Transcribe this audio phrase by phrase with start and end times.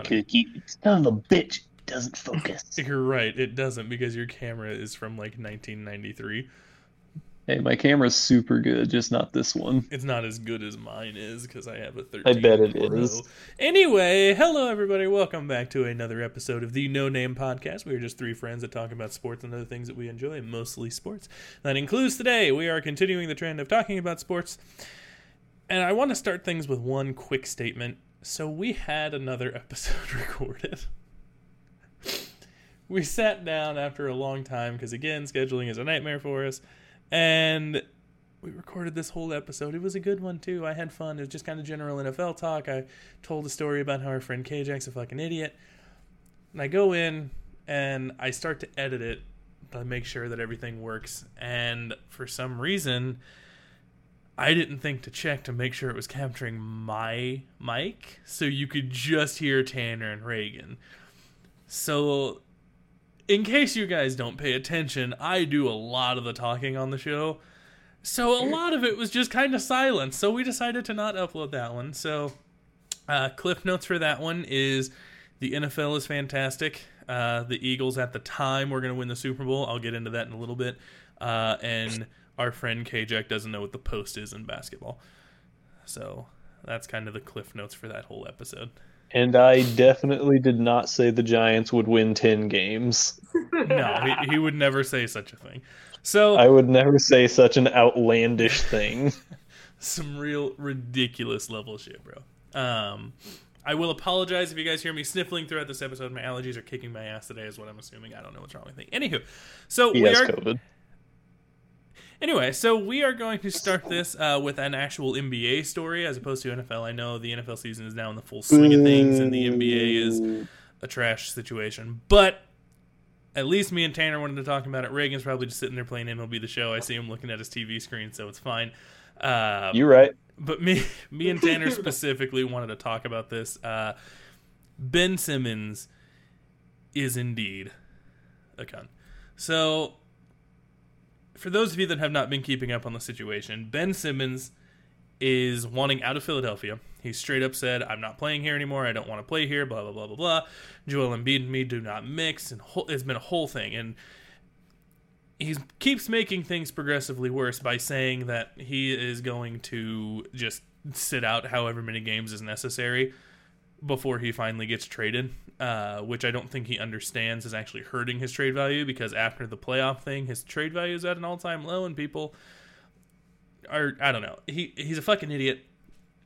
[0.00, 0.08] not.
[0.08, 0.46] Cookie.
[0.66, 2.64] Son of a bitch doesn't focus.
[2.76, 3.38] You're right.
[3.38, 6.48] It doesn't because your camera is from like 1993.
[7.46, 9.84] Hey, my camera's super good, just not this one.
[9.90, 12.22] It's not as good as mine is because I have a 13.
[12.36, 12.96] I bet it Pro.
[12.96, 13.22] is.
[13.58, 15.08] Anyway, hello everybody.
[15.08, 17.86] Welcome back to another episode of the No Name Podcast.
[17.86, 20.40] We are just three friends that talk about sports and other things that we enjoy,
[20.42, 21.28] mostly sports.
[21.62, 22.52] That includes today.
[22.52, 24.56] We are continuing the trend of talking about sports.
[25.68, 27.98] And I want to start things with one quick statement.
[28.22, 30.84] So we had another episode recorded.
[32.88, 36.60] we sat down after a long time because again, scheduling is a nightmare for us.
[37.10, 37.82] And
[38.42, 39.74] we recorded this whole episode.
[39.74, 40.66] It was a good one too.
[40.66, 41.18] I had fun.
[41.18, 42.68] It was just kind of general NFL talk.
[42.68, 42.84] I
[43.22, 45.56] told a story about how our friend KJ's a fucking idiot.
[46.52, 47.30] And I go in
[47.66, 49.22] and I start to edit it
[49.72, 51.24] to make sure that everything works.
[51.38, 53.20] And for some reason,
[54.40, 58.66] I didn't think to check to make sure it was capturing my mic so you
[58.66, 60.78] could just hear Tanner and Reagan.
[61.66, 62.40] So
[63.28, 66.88] in case you guys don't pay attention, I do a lot of the talking on
[66.88, 67.36] the show.
[68.02, 70.16] So a lot of it was just kind of silence.
[70.16, 71.92] So we decided to not upload that one.
[71.92, 72.32] So
[73.10, 74.90] uh, cliff notes for that one is
[75.40, 76.80] the NFL is fantastic.
[77.06, 79.66] Uh, the Eagles at the time were going to win the Super Bowl.
[79.66, 80.78] I'll get into that in a little bit.
[81.20, 82.06] Uh, and
[82.40, 84.98] our friend Kajak doesn't know what the post is in basketball.
[85.84, 86.26] So
[86.64, 88.70] that's kind of the cliff notes for that whole episode.
[89.10, 93.20] And I definitely did not say the Giants would win 10 games.
[93.52, 95.60] no, he, he would never say such a thing.
[96.02, 99.12] So I would never say such an outlandish thing.
[99.78, 102.22] some real ridiculous level shit, bro.
[102.58, 103.12] Um,
[103.66, 106.12] I will apologize if you guys hear me sniffling throughout this episode.
[106.12, 108.14] My allergies are kicking my ass today, is what I'm assuming.
[108.14, 108.88] I don't know what's wrong with me.
[108.92, 109.22] Anywho,
[109.68, 110.58] so He we are COVID.
[112.20, 116.18] Anyway, so we are going to start this uh, with an actual NBA story as
[116.18, 116.82] opposed to NFL.
[116.82, 119.48] I know the NFL season is now in the full swing of things, and the
[119.48, 120.46] NBA is
[120.82, 122.02] a trash situation.
[122.08, 122.42] But
[123.34, 124.90] at least me and Tanner wanted to talk about it.
[124.90, 126.74] Reagan's probably just sitting there playing MLB the Show.
[126.74, 128.72] I see him looking at his TV screen, so it's fine.
[129.20, 130.12] Uh, You're right.
[130.38, 133.62] but me, me and Tanner specifically wanted to talk about this.
[133.62, 133.94] Uh,
[134.78, 135.88] ben Simmons
[136.94, 137.70] is indeed
[138.58, 138.88] a cunt.
[139.36, 139.94] So,
[141.40, 144.52] for those of you that have not been keeping up on the situation, Ben Simmons
[145.20, 146.78] is wanting out of Philadelphia.
[147.02, 148.86] He straight up said, "I'm not playing here anymore.
[148.86, 150.42] I don't want to play here." Blah blah blah blah blah.
[150.86, 153.74] Joel Embiid and me do not mix, and whole, it's been a whole thing.
[153.74, 153.94] And
[155.38, 160.62] he keeps making things progressively worse by saying that he is going to just
[160.92, 163.14] sit out however many games is necessary
[163.84, 168.18] before he finally gets traded, uh, which I don't think he understands is actually hurting
[168.18, 171.36] his trade value because after the playoff thing, his trade value is at an all
[171.36, 172.34] time low, and people
[173.70, 174.38] are I don't know.
[174.46, 175.64] He he's a fucking idiot.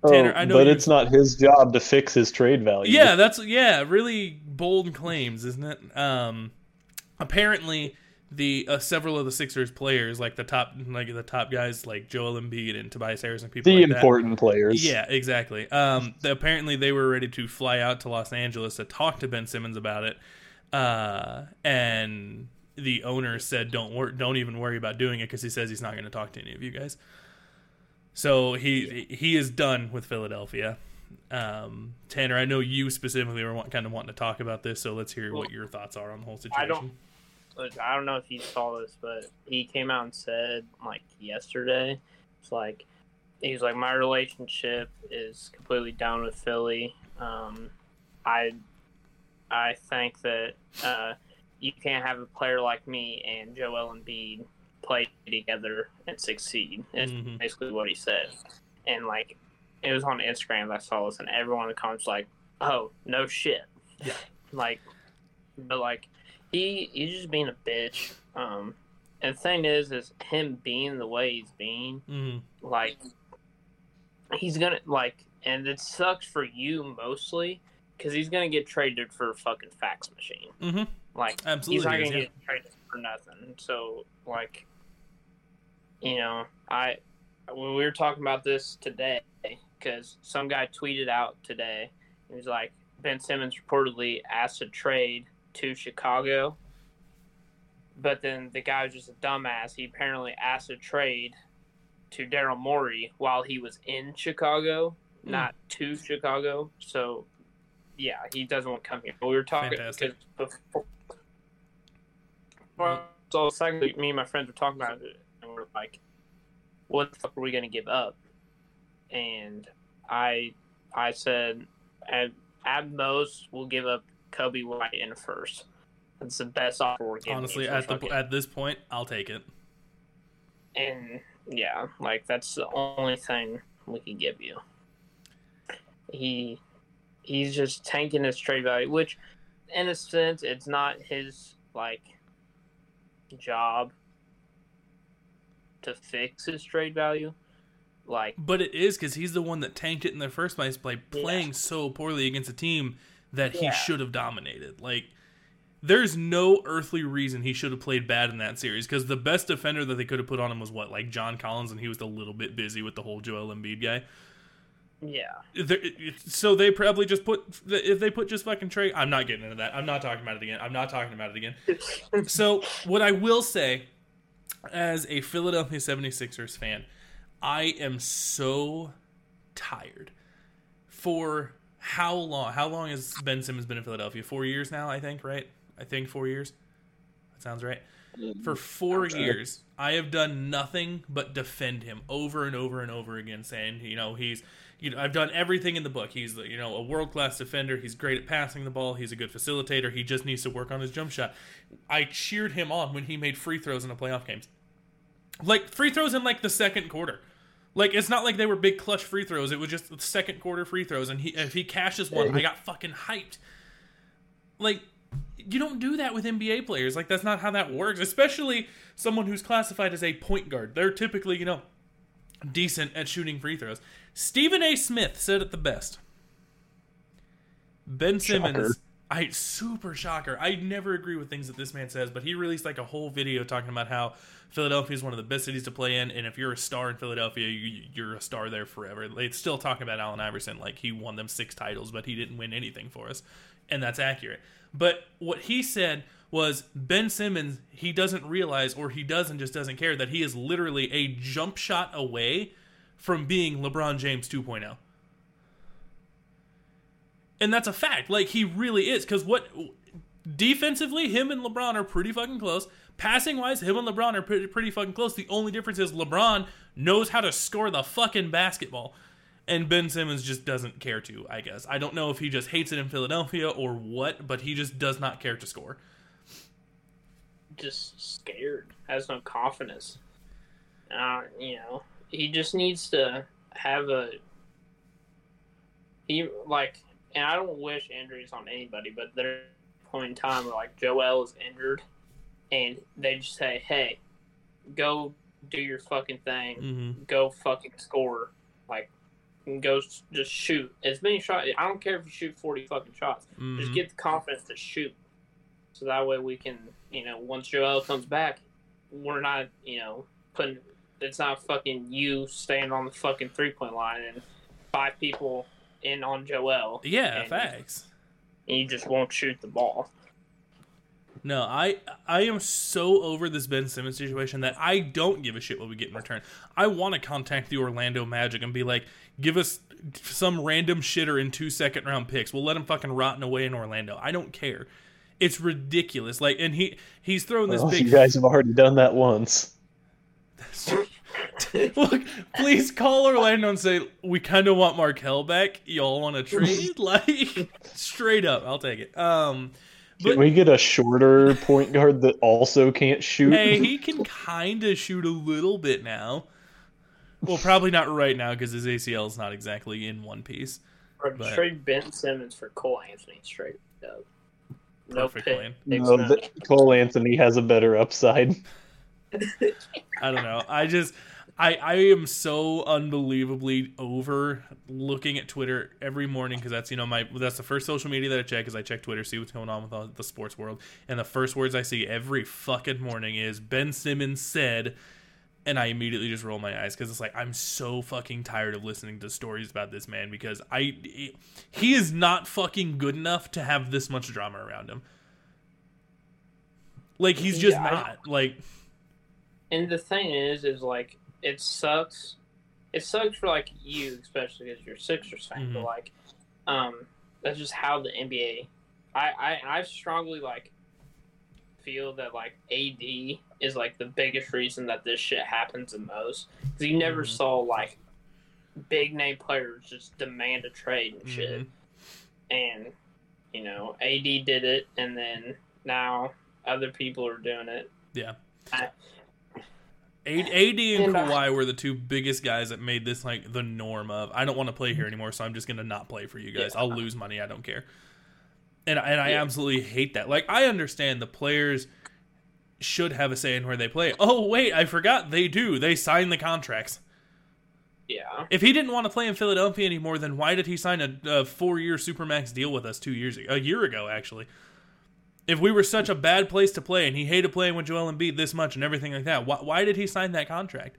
[0.06, 2.92] Tanner, Oh, I know but it's not his job to fix his trade value.
[2.92, 5.96] Yeah, that's yeah, really bold claims, isn't it?
[5.96, 6.52] Um,
[7.18, 7.96] apparently,
[8.30, 12.08] the uh, several of the Sixers players, like the top, like the top guys, like
[12.08, 14.84] Joel Embiid and Tobias Harris and people the like that, important players.
[14.84, 15.70] Yeah, exactly.
[15.70, 19.28] Um, the, apparently they were ready to fly out to Los Angeles to talk to
[19.28, 20.16] Ben Simmons about it,
[20.72, 25.50] uh, and the owner said, "Don't wor- don't even worry about doing it," because he
[25.50, 26.96] says he's not going to talk to any of you guys.
[28.14, 30.78] So he he is done with Philadelphia.
[31.30, 34.80] Um, Tanner, I know you specifically were want, kind of wanting to talk about this,
[34.80, 36.92] so let's hear what your thoughts are on the whole situation.
[37.56, 40.66] I don't- I don't know if you saw this, but he came out and said
[40.84, 42.00] like yesterday,
[42.40, 42.86] it's like
[43.42, 46.94] he's like my relationship is completely down with Philly.
[47.18, 47.70] Um,
[48.24, 48.52] I
[49.50, 51.14] I think that uh,
[51.60, 54.46] you can't have a player like me and Joel Embiid
[54.82, 56.84] play together and succeed.
[56.92, 57.38] Is Mhm.
[57.38, 58.30] basically what he said,
[58.86, 59.36] and like
[59.82, 62.26] it was on Instagram that I saw this, and everyone in the comments was like,
[62.60, 63.62] "Oh, no shit."
[64.04, 64.14] Yeah.
[64.52, 64.80] Like,
[65.58, 66.06] but like
[66.54, 68.12] he he's just being a bitch.
[68.34, 68.74] Um,
[69.20, 72.42] and the thing is, is him being the way he's being, Mhm.
[72.62, 72.98] like
[74.34, 77.60] he's gonna like, and it sucks for you mostly
[77.96, 80.50] because he's gonna get traded for a fucking fax machine.
[80.60, 80.88] Mhm.
[81.14, 82.24] Like Absolutely he's not gonna yeah.
[82.24, 83.54] get traded for nothing.
[83.58, 84.66] So like,
[86.00, 86.98] you know, I
[87.52, 89.20] when we were talking about this today
[89.78, 91.90] because some guy tweeted out today.
[92.28, 96.56] He was like, Ben Simmons reportedly asked to trade to Chicago,
[97.96, 99.74] but then the guy was just a dumbass.
[99.76, 101.34] He apparently asked to trade
[102.10, 105.30] to Daryl Morey while he was in Chicago, Hmm.
[105.30, 106.70] not to Chicago.
[106.78, 107.26] So,
[107.96, 109.14] yeah, he doesn't want to come here.
[109.20, 110.14] But we were talking Fantastic.
[110.36, 110.84] because before.
[112.76, 116.00] Well, so secondly, me and my friends were talking about it, and we're like,
[116.88, 118.16] "What the fuck are we gonna give up?"
[119.10, 119.68] And
[120.08, 120.54] I,
[120.92, 121.66] I said,
[122.08, 122.32] at,
[122.66, 124.04] at most we'll give up
[124.34, 125.64] Coby White in first.
[126.20, 127.34] It's the best offer we're getting.
[127.34, 129.42] Honestly, at the at this point, I'll take it.
[130.76, 134.58] and yeah, like that's the only thing we can give you.
[136.10, 136.58] He
[137.22, 139.18] he's just tanking his trade value, which
[139.74, 142.02] in a sense it's not his like
[143.38, 143.92] job
[145.82, 147.32] to fix his trade value.
[148.06, 150.76] Like But it is because he's the one that tanked it in the first place
[150.76, 151.52] by playing Yeah.
[151.54, 152.96] so poorly against a team
[153.34, 153.70] that he Yeah.
[153.72, 154.80] should have dominated.
[154.80, 155.04] Like,
[155.82, 159.48] there's no earthly reason he should have played bad in that series because the best
[159.48, 161.88] defender that they could have put on him was what, like John Collins, and he
[161.88, 164.02] was a little bit busy with the whole Joel Embiid guy.
[165.02, 165.24] yeah.
[165.54, 165.82] There-
[166.24, 168.92] So they probably just put if they put just fucking Trey.
[168.94, 169.74] I'm not getting into that.
[169.74, 170.58] I'm not talking about it again.
[170.62, 171.54] I'm not talking about it again.
[172.28, 173.88] So, what I will say,
[174.72, 176.84] as a Philadelphia 76ers fan,
[177.42, 178.94] I am so
[179.54, 180.10] tired.
[180.86, 181.52] For
[181.84, 182.50] how long?
[182.54, 184.22] How long has Ben Simmons been in Philadelphia?
[184.22, 185.46] Four years now, I think, right?
[185.78, 186.54] I think four years.
[187.34, 187.82] That sounds right.
[188.18, 188.40] Mm-hmm.
[188.40, 189.14] For four right.
[189.14, 193.80] years, I have done nothing but defend him over and over and over again, saying,
[193.82, 194.42] you know, he's,
[194.80, 196.12] you know, I've done everything in the book.
[196.12, 197.76] He's, you know, a world class defender.
[197.76, 198.94] He's great at passing the ball.
[198.94, 199.92] He's a good facilitator.
[199.92, 201.34] He just needs to work on his jump shot.
[201.90, 204.48] I cheered him on when he made free throws in the playoff games,
[205.42, 207.20] like free throws in like the second quarter.
[207.74, 209.50] Like it's not like they were big clutch free throws.
[209.50, 212.40] It was just the second quarter free throws, and he if he cashes one, I
[212.40, 213.38] got fucking hyped.
[214.58, 214.80] Like
[215.36, 216.94] you don't do that with NBA players.
[216.94, 217.98] Like that's not how that works.
[217.98, 220.74] Especially someone who's classified as a point guard.
[220.74, 221.62] They're typically you know
[222.50, 223.80] decent at shooting free throws.
[224.12, 224.76] Stephen A.
[224.76, 225.98] Smith said it the best.
[227.86, 228.56] Ben Simmons.
[228.56, 228.74] Shocker.
[229.10, 230.38] I super shocker.
[230.40, 233.10] I never agree with things that this man says, but he released like a whole
[233.10, 234.14] video talking about how
[234.50, 236.88] Philadelphia is one of the best cities to play in, and if you're a star
[236.90, 239.06] in Philadelphia, you, you're a star there forever.
[239.20, 242.38] It's still talking about Allen Iverson like he won them six titles, but he didn't
[242.38, 243.22] win anything for us,
[243.68, 244.40] and that's accurate.
[244.72, 249.76] But what he said was Ben Simmons, he doesn't realize, or he doesn't just doesn't
[249.76, 252.54] care that he is literally a jump shot away
[252.96, 254.38] from being LeBron James oh.
[254.38, 254.76] 2.0
[257.44, 258.08] and that's a fact.
[258.08, 259.04] Like he really is.
[259.04, 259.48] Because what
[260.36, 262.66] defensively, him and LeBron are pretty fucking close.
[262.96, 265.14] Passing wise, him and LeBron are pretty, pretty fucking close.
[265.14, 268.94] The only difference is LeBron knows how to score the fucking basketball,
[269.46, 271.26] and Ben Simmons just doesn't care to.
[271.28, 274.40] I guess I don't know if he just hates it in Philadelphia or what, but
[274.40, 275.76] he just does not care to score.
[277.56, 279.98] just scared, has no confidence.
[280.90, 284.10] Uh, you know, he just needs to have a
[286.08, 286.82] he like,
[287.14, 289.42] and I don't wish injuries on anybody, but there's
[289.86, 291.82] a point in time where like Joel is injured,
[292.52, 293.98] and they just say, "Hey,
[294.74, 295.14] go
[295.50, 298.30] do your fucking thing, hmm go fucking score,
[298.68, 298.90] like."
[299.46, 301.48] And go just shoot as many shots.
[301.58, 303.26] I don't care if you shoot forty fucking shots.
[303.36, 304.94] hmm Just get the confidence to shoot.
[305.74, 306.58] So that way we can,
[306.90, 308.38] you know, once Joel comes back,
[308.90, 310.56] we're not, you know, putting
[311.02, 314.22] it's not fucking you staying on the fucking three point line and
[314.72, 315.46] five people
[315.84, 316.80] in on Joel.
[316.84, 317.84] Yeah, and facts.
[318.46, 319.90] You just won't shoot the ball.
[321.22, 325.40] No, I I am so over this Ben Simmons situation that I don't give a
[325.40, 326.20] shit what we get in return.
[326.56, 328.84] I want to contact the Orlando Magic and be like,
[329.20, 329.60] give us
[330.02, 332.32] some random shitter in two second round picks.
[332.34, 333.98] We'll let him fucking rotten away in Orlando.
[334.02, 334.66] I don't care.
[335.18, 336.20] It's ridiculous.
[336.20, 337.86] Like, and he he's throwing this Well, big.
[337.86, 339.52] you guys have already done that once.
[341.76, 342.02] Look,
[342.34, 345.60] please call Orlando and say we kind of want Markelle back.
[345.64, 346.78] Y'all want to trade?
[346.78, 348.96] like, straight up, I'll take it.
[348.98, 349.52] Um,
[350.02, 353.32] Can we get a shorter point guard that also can't shoot?
[353.32, 356.24] hey, he can kind of shoot a little bit now.
[357.22, 360.60] Well, probably not right now because his ACL is not exactly in one piece.
[361.02, 364.04] Or But- trade Ben Simmons for Cole Anthony straight up.
[364.88, 365.36] No Perfect pick.
[365.36, 365.54] plan.
[365.66, 368.34] no, the, Cole Anthony has a better upside.
[369.14, 370.42] I don't know.
[370.48, 370.92] I just
[371.38, 376.86] I I am so unbelievably over looking at Twitter every morning because that's you know
[376.86, 379.32] my that's the first social media that I check is I check Twitter see what's
[379.32, 382.80] going on with all the sports world and the first words I see every fucking
[382.80, 384.76] morning is Ben Simmons said
[385.46, 388.62] and I immediately just roll my eyes because it's like I'm so fucking tired of
[388.64, 390.76] listening to stories about this man because I
[391.50, 394.82] he is not fucking good enough to have this much drama around him.
[396.98, 398.36] Like he's just Yeah, I- not like
[399.50, 402.16] And the thing is, is like it sucks.
[402.72, 405.52] It sucks for like you, especially because you're a Sixers fan.
[405.52, 405.64] But Mhm.
[405.64, 405.90] like,
[406.46, 406.86] um,
[407.22, 408.46] that's just how the NBA.
[408.94, 410.52] I I I strongly like
[411.62, 416.28] feel that like AD is like the biggest reason that this shit happens the most.
[416.42, 417.08] Because you never Mhm.
[417.08, 417.78] saw like
[418.68, 421.40] big name players just demand a trade and shit.
[421.40, 421.46] Mhm.
[422.30, 422.72] and
[423.32, 426.12] you know, AD did it, and then now
[426.46, 427.68] other people are doing it.
[427.92, 428.14] Yeah.
[428.52, 428.70] I-
[430.06, 433.32] AD, AD and And, uh, Kawhi were the two biggest guys that made this like
[433.32, 435.88] the norm of I don't want to play here anymore, so I'm just gonna not
[435.88, 436.52] play for you guys.
[436.54, 436.60] Yeah.
[436.60, 437.64] I'll lose money, I don't care.
[438.66, 439.22] And and I Yeah.
[439.22, 440.08] absolutely hate that.
[440.08, 441.66] Like I understand the players
[442.60, 443.94] should have a say in where they play.
[443.98, 445.58] Oh wait, I forgot they do.
[445.58, 446.80] They sign the contracts.
[447.86, 450.80] Yeah, If he didn't want to play in Philadelphia anymore, then why did he sign
[450.80, 453.34] a, a four-year supermax deal with us two years ago?
[453.34, 454.26] A year ago, actually.
[455.26, 457.90] If we were such a bad place to play and he hated playing with Joel
[457.90, 460.76] Embiid this much and everything like that, why, why did he sign that contract?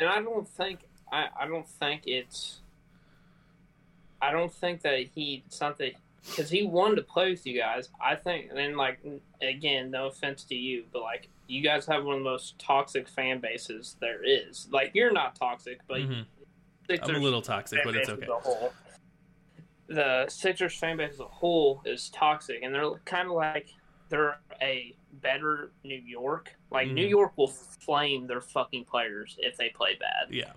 [0.00, 0.80] and I don't think
[1.12, 2.60] I, I don't think it's
[4.20, 5.92] I don't think that he it's not that
[6.26, 7.90] because he wanted to play with you guys.
[8.02, 8.98] I think and then like
[9.42, 13.06] again, no offense to you, but like you guys have one of the most toxic
[13.08, 14.66] fan bases there is.
[14.72, 16.24] Like you're not toxic, but Mhm.
[16.88, 18.26] Sixers I'm a little toxic, but it's okay.
[19.90, 20.24] As a whole.
[20.24, 23.68] The Sixers fan base as a whole is toxic, and they're kind of like
[24.10, 26.54] they're a better New York.
[26.70, 27.10] Like New Mhm.
[27.10, 30.28] York will flame their fucking players if they play bad.
[30.30, 30.52] Yeah.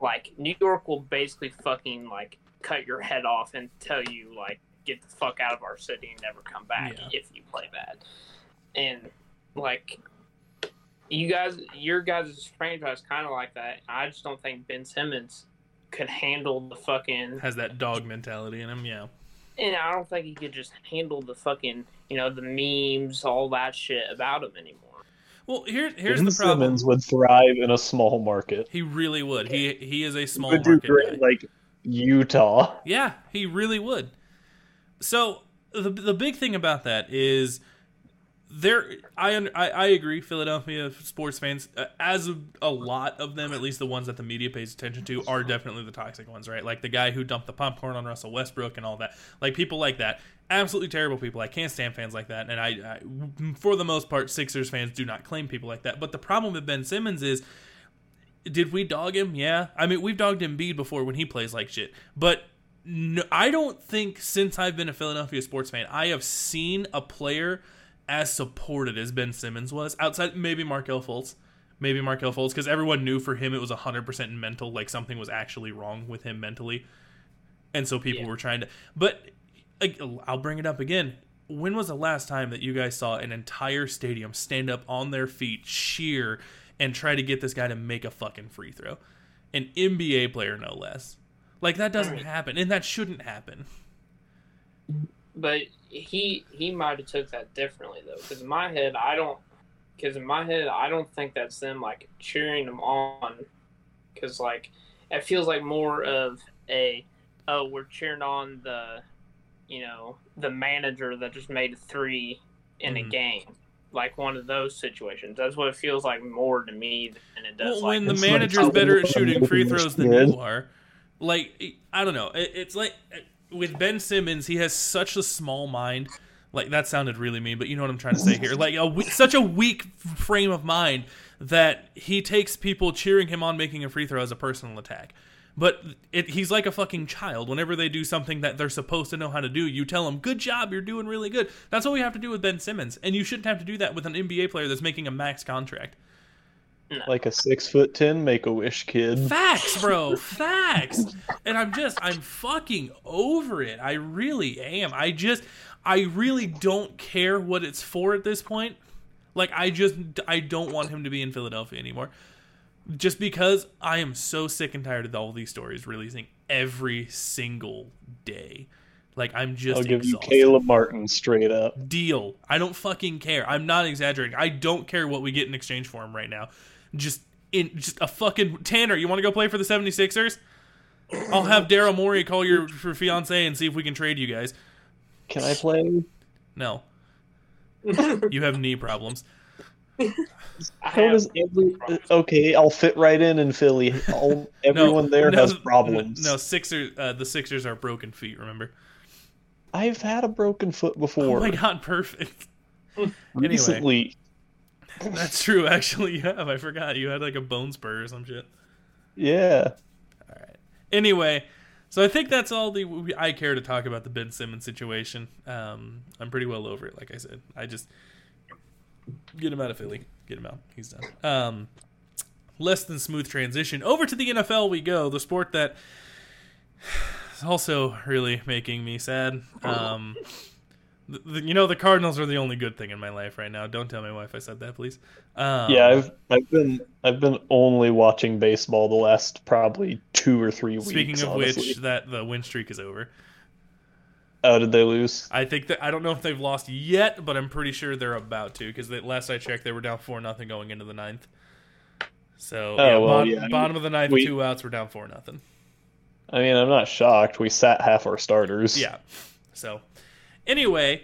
[0.00, 4.60] Like New York will basically fucking like cut your head off and tell you like
[4.84, 7.08] get the fuck out of our city and never come back Yeah.
[7.12, 7.98] if you play bad.
[8.74, 9.10] And
[9.54, 9.98] like
[11.08, 13.80] you guys, your guys' franchise kind of like that.
[13.88, 15.46] I just don't think Ben Simmons
[15.90, 19.06] could handle the fucking Has that dog mentality in him, yeah.
[19.58, 23.48] and I don't think he could just handle the fucking, you know, the memes, all
[23.50, 24.80] that shit about him anymore.
[25.46, 26.60] Well, here, here's ben the problem.
[26.60, 28.68] Simmons would thrive in a small market.
[28.70, 29.50] He really would.
[29.50, 31.26] He he is a small would do market great, guy.
[31.26, 31.44] like
[31.82, 32.76] Utah.
[32.84, 34.10] Yeah, he really would.
[35.00, 35.42] So
[35.72, 37.60] the the big thing about that is
[38.50, 38.96] there.
[39.16, 40.20] I I, I agree.
[40.20, 44.16] Philadelphia sports fans, uh, as a, a lot of them, at least the ones that
[44.16, 46.64] the media pays attention to, are definitely the toxic ones, right?
[46.64, 49.12] Like the guy who dumped the popcorn on Russell Westbrook and all that.
[49.40, 51.40] Like people like that, absolutely terrible people.
[51.40, 52.50] I can't stand fans like that.
[52.50, 56.00] And I, I for the most part, Sixers fans do not claim people like that.
[56.00, 57.42] But the problem with Ben Simmons is
[58.44, 59.34] did we dog him?
[59.34, 59.68] Yeah.
[59.76, 61.92] I mean, we've dogged Embiid before when he plays like shit.
[62.16, 62.44] But
[62.84, 67.00] no, I don't think since I've been a Philadelphia sports fan, I have seen a
[67.00, 67.62] player
[68.10, 69.96] as supported as Ben Simmons was.
[70.00, 71.36] Outside, maybe Markelle Fultz.
[71.78, 75.30] Maybe Markelle Fultz, because everyone knew for him it was 100% mental, like something was
[75.30, 76.84] actually wrong with him mentally.
[77.72, 78.28] And so people Yeah.
[78.28, 78.68] were trying to.
[78.94, 79.30] But
[80.26, 81.14] I'll bring it up again.
[81.48, 85.10] When was the last time that you guys saw an entire stadium stand up on
[85.10, 86.38] their feet, cheer,
[86.78, 88.98] and try to get this guy to make a fucking free throw?
[89.54, 91.16] An NBA player, no less.
[91.62, 93.64] Like that doesn't happen, and that shouldn't happen.
[95.36, 99.38] But he he might have took that differently though, because in my head I don't,
[99.96, 103.34] because in my head I don't think that's them like cheering them on,
[104.14, 104.70] because like
[105.10, 107.04] it feels like more of a
[107.48, 109.02] oh we're cheering on the,
[109.68, 112.40] you know the manager that just made a three
[112.80, 113.06] in Mhm.
[113.06, 113.56] a game.
[113.92, 115.36] Like one of those situations.
[115.36, 117.66] That's what it feels like more to me than it does.
[117.66, 120.28] Well, like when the It's like manager's better at shooting free throws than did.
[120.28, 120.68] you are,
[121.18, 121.60] like
[121.92, 122.28] I don't know.
[122.28, 122.94] It, it's like
[123.52, 126.08] with Ben Simmons, he has such a small mind.
[126.52, 128.54] Like that sounded really mean, but you know what I'm trying to say here.
[128.54, 131.04] Like a such a weak frame of mind
[131.40, 135.14] that he takes people cheering him on making a free throw as a personal attack.
[135.56, 137.48] But it, he's like a fucking child.
[137.48, 140.18] Whenever they do something that they're supposed to know how to do, you tell them,
[140.18, 142.98] "Good job, you're doing really good." That's what we have to do with Ben Simmons,
[143.02, 145.44] and you shouldn't have to do that with an NBA player that's making a max
[145.44, 145.96] contract.
[147.06, 149.28] Like a six foot ten make a wish kid.
[149.28, 150.16] Facts, bro.
[150.16, 151.04] Facts.
[151.44, 153.78] And I'm just, I'm fucking over it.
[153.80, 154.90] I really am.
[154.92, 155.44] I just,
[155.84, 158.76] I really don't care what it's for at this point.
[159.34, 159.94] Like, I just,
[160.26, 162.10] I don't want him to be in Philadelphia anymore.
[162.96, 167.92] Just because I am so sick and tired of all these stories releasing every single
[168.24, 168.66] day.
[169.14, 170.30] Like, I'm just I'll give you exhausted.
[170.30, 171.88] Caleb Martin straight up.
[171.88, 172.34] Deal.
[172.48, 173.48] I don't fucking care.
[173.48, 174.36] I'm not exaggerating.
[174.36, 176.48] I don't care what we get in exchange for him right now.
[176.94, 180.38] Just in just a fucking Tanner, you want to go play for the 76ers?
[181.32, 184.26] I'll have Daryl Morey call your, your fiance and see if we can trade you
[184.26, 184.54] guys.
[185.28, 186.04] Can I play?
[186.54, 186.82] No.
[188.30, 189.24] You have knee problems.
[190.80, 191.76] How does every?
[192.10, 193.94] Okay, I'll fit right in in Philly.
[194.12, 196.24] All, everyone there no, has problems.
[196.24, 198.72] No, Sixers uh, the Sixers are broken feet, remember?
[199.72, 201.40] I've had a broken foot Oh before.
[201.40, 202.48] my god, perfect.
[203.34, 204.16] recently.
[205.00, 206.12] That's true actually.
[206.16, 206.48] You have.
[206.48, 206.96] I forgot.
[206.96, 208.44] You had like a bone spur or some shit.
[209.14, 209.74] Yeah.
[210.28, 210.56] All right.
[210.92, 211.44] Anyway,
[211.88, 215.28] so I think that's all the I care to talk about the Ben Simmons situation.
[215.46, 216.96] Um, I'm pretty well over it.
[216.96, 217.88] Like I said, I just
[219.36, 220.04] get him out of Philly.
[220.26, 220.58] Get him out.
[220.76, 221.02] He's done.
[221.24, 221.68] Um,
[222.58, 224.70] less than smooth transition over to the NFL.
[224.70, 225.08] We go.
[225.08, 225.76] The sport that
[227.36, 229.42] is also really making me sad.
[229.62, 230.16] Um,
[231.10, 233.50] the, the, you know, the Cardinals are the only good thing in my life right
[233.50, 233.66] now.
[233.66, 234.98] Don't tell my wife I said that, please.
[235.36, 240.50] Um, yeah, I've I've been I've been only watching baseball the last probably two or
[240.50, 240.88] three weeks.
[240.88, 241.68] Speaking of honestly.
[241.68, 243.08] which, that the win streak is over.
[244.44, 245.28] oh, did they lose?
[245.30, 248.14] I think that I don't know if they've lost yet, but I'm pretty sure they're
[248.14, 251.26] about to because last I checked, they were down four nothing going into the ninth.
[252.36, 254.88] So Oh, yeah, well, bottom, yeah, bottom of the ninth, we- two outs, we're down
[254.88, 255.40] four nothing.
[256.32, 257.40] I mean, I'm not shocked.
[257.40, 258.80] We sat half our starters.
[258.80, 258.98] Yeah.
[259.52, 259.80] So,
[260.46, 261.02] anyway,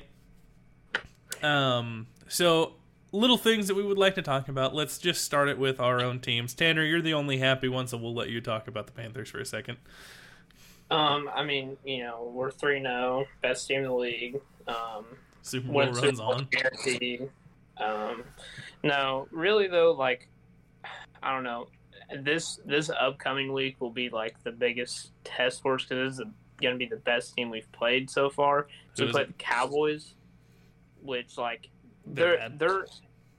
[1.42, 2.74] um, so
[3.12, 4.74] little things that we would like to talk about.
[4.74, 6.54] Let's just start it with our own teams.
[6.54, 9.38] Tanner, you're the only happy one, so we'll let you talk about the Panthers for
[9.38, 9.78] a second.
[10.90, 14.40] Um, I mean, you know, we're three zero, best team in the league.
[14.68, 15.04] Um,
[15.42, 16.48] Super Bowl win Super runs Bowl on.
[16.50, 17.28] guaranteed.
[17.78, 18.24] Um,
[18.82, 20.28] no, really though, like
[21.22, 21.68] I don't know.
[22.20, 26.32] This this upcoming week will be like the biggest test for us because this is
[26.60, 28.66] going to be the best team we've played so far.
[28.94, 30.14] So we played the Cowboys,
[31.02, 31.68] which like
[32.06, 32.86] They're they're they're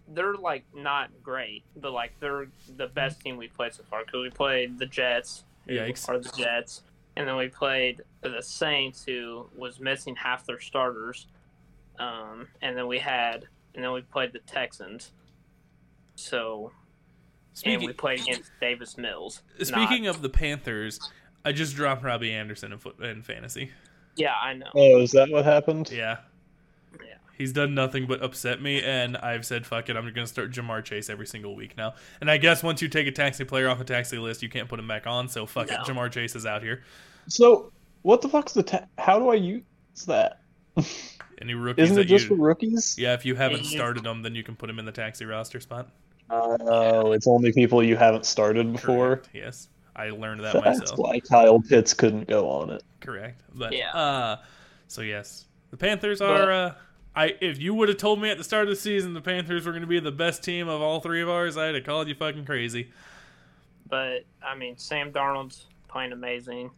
[0.09, 2.47] they're like not great, but like they're
[2.77, 6.07] the best team we've played so far because we played the Jets, Yikes.
[6.07, 6.83] are the Jets,
[7.15, 11.27] and then we played the Saints, who was missing half their starters,
[12.00, 15.12] um, and then we had and then we played the Texans.
[16.15, 16.71] So
[17.50, 19.41] and Speaking we played against Davis Mills.
[19.62, 21.00] speaking not- of the Panthers,
[21.46, 23.72] I just dropped Robby Anderson in foot in fantasy.
[24.15, 24.67] yeah, I know.
[24.75, 25.89] Oh, is that what happened?
[25.91, 26.17] Yeah.
[27.00, 27.15] Yeah.
[27.38, 30.51] He's done nothing but upset me, and I've said, fuck it, I'm going to start
[30.51, 31.94] Ja'Marr Chase every single week now.
[32.20, 34.67] And I guess once you take a taxi player off the taxi list, you can't
[34.67, 35.75] put him back on, so fuck No.
[35.75, 36.84] it, Ja'Marr Chase is out here.
[37.27, 38.63] So, what the fuck's the?
[38.63, 39.62] Ta- how do I use
[40.08, 40.41] that?
[41.41, 42.36] Any rookies Isn't it that just you.
[42.36, 42.96] for rookies?
[42.98, 45.60] Yeah, if you haven't started them, then you can put him in the taxi roster
[45.60, 45.89] spot.
[46.32, 49.17] Oh, it's only people you haven't started before.
[49.17, 49.29] Correct.
[49.34, 49.70] Yes.
[49.98, 50.63] I learned that myself.
[50.66, 51.00] That's myself.
[51.00, 52.84] why Kyle Pitts couldn't go on it.
[53.01, 53.42] Correct.
[53.54, 53.92] But Yeah.
[53.96, 54.38] uh
[54.88, 55.46] so yes.
[55.72, 56.74] The Panthers are uh
[57.16, 59.66] I if you would have told me at the start of the season the Panthers
[59.66, 62.07] were going to be the best team of all three of ours, I'd have called
[62.07, 62.92] you fucking crazy.
[63.90, 66.70] But I mean, Sam Darnold's playing amazing.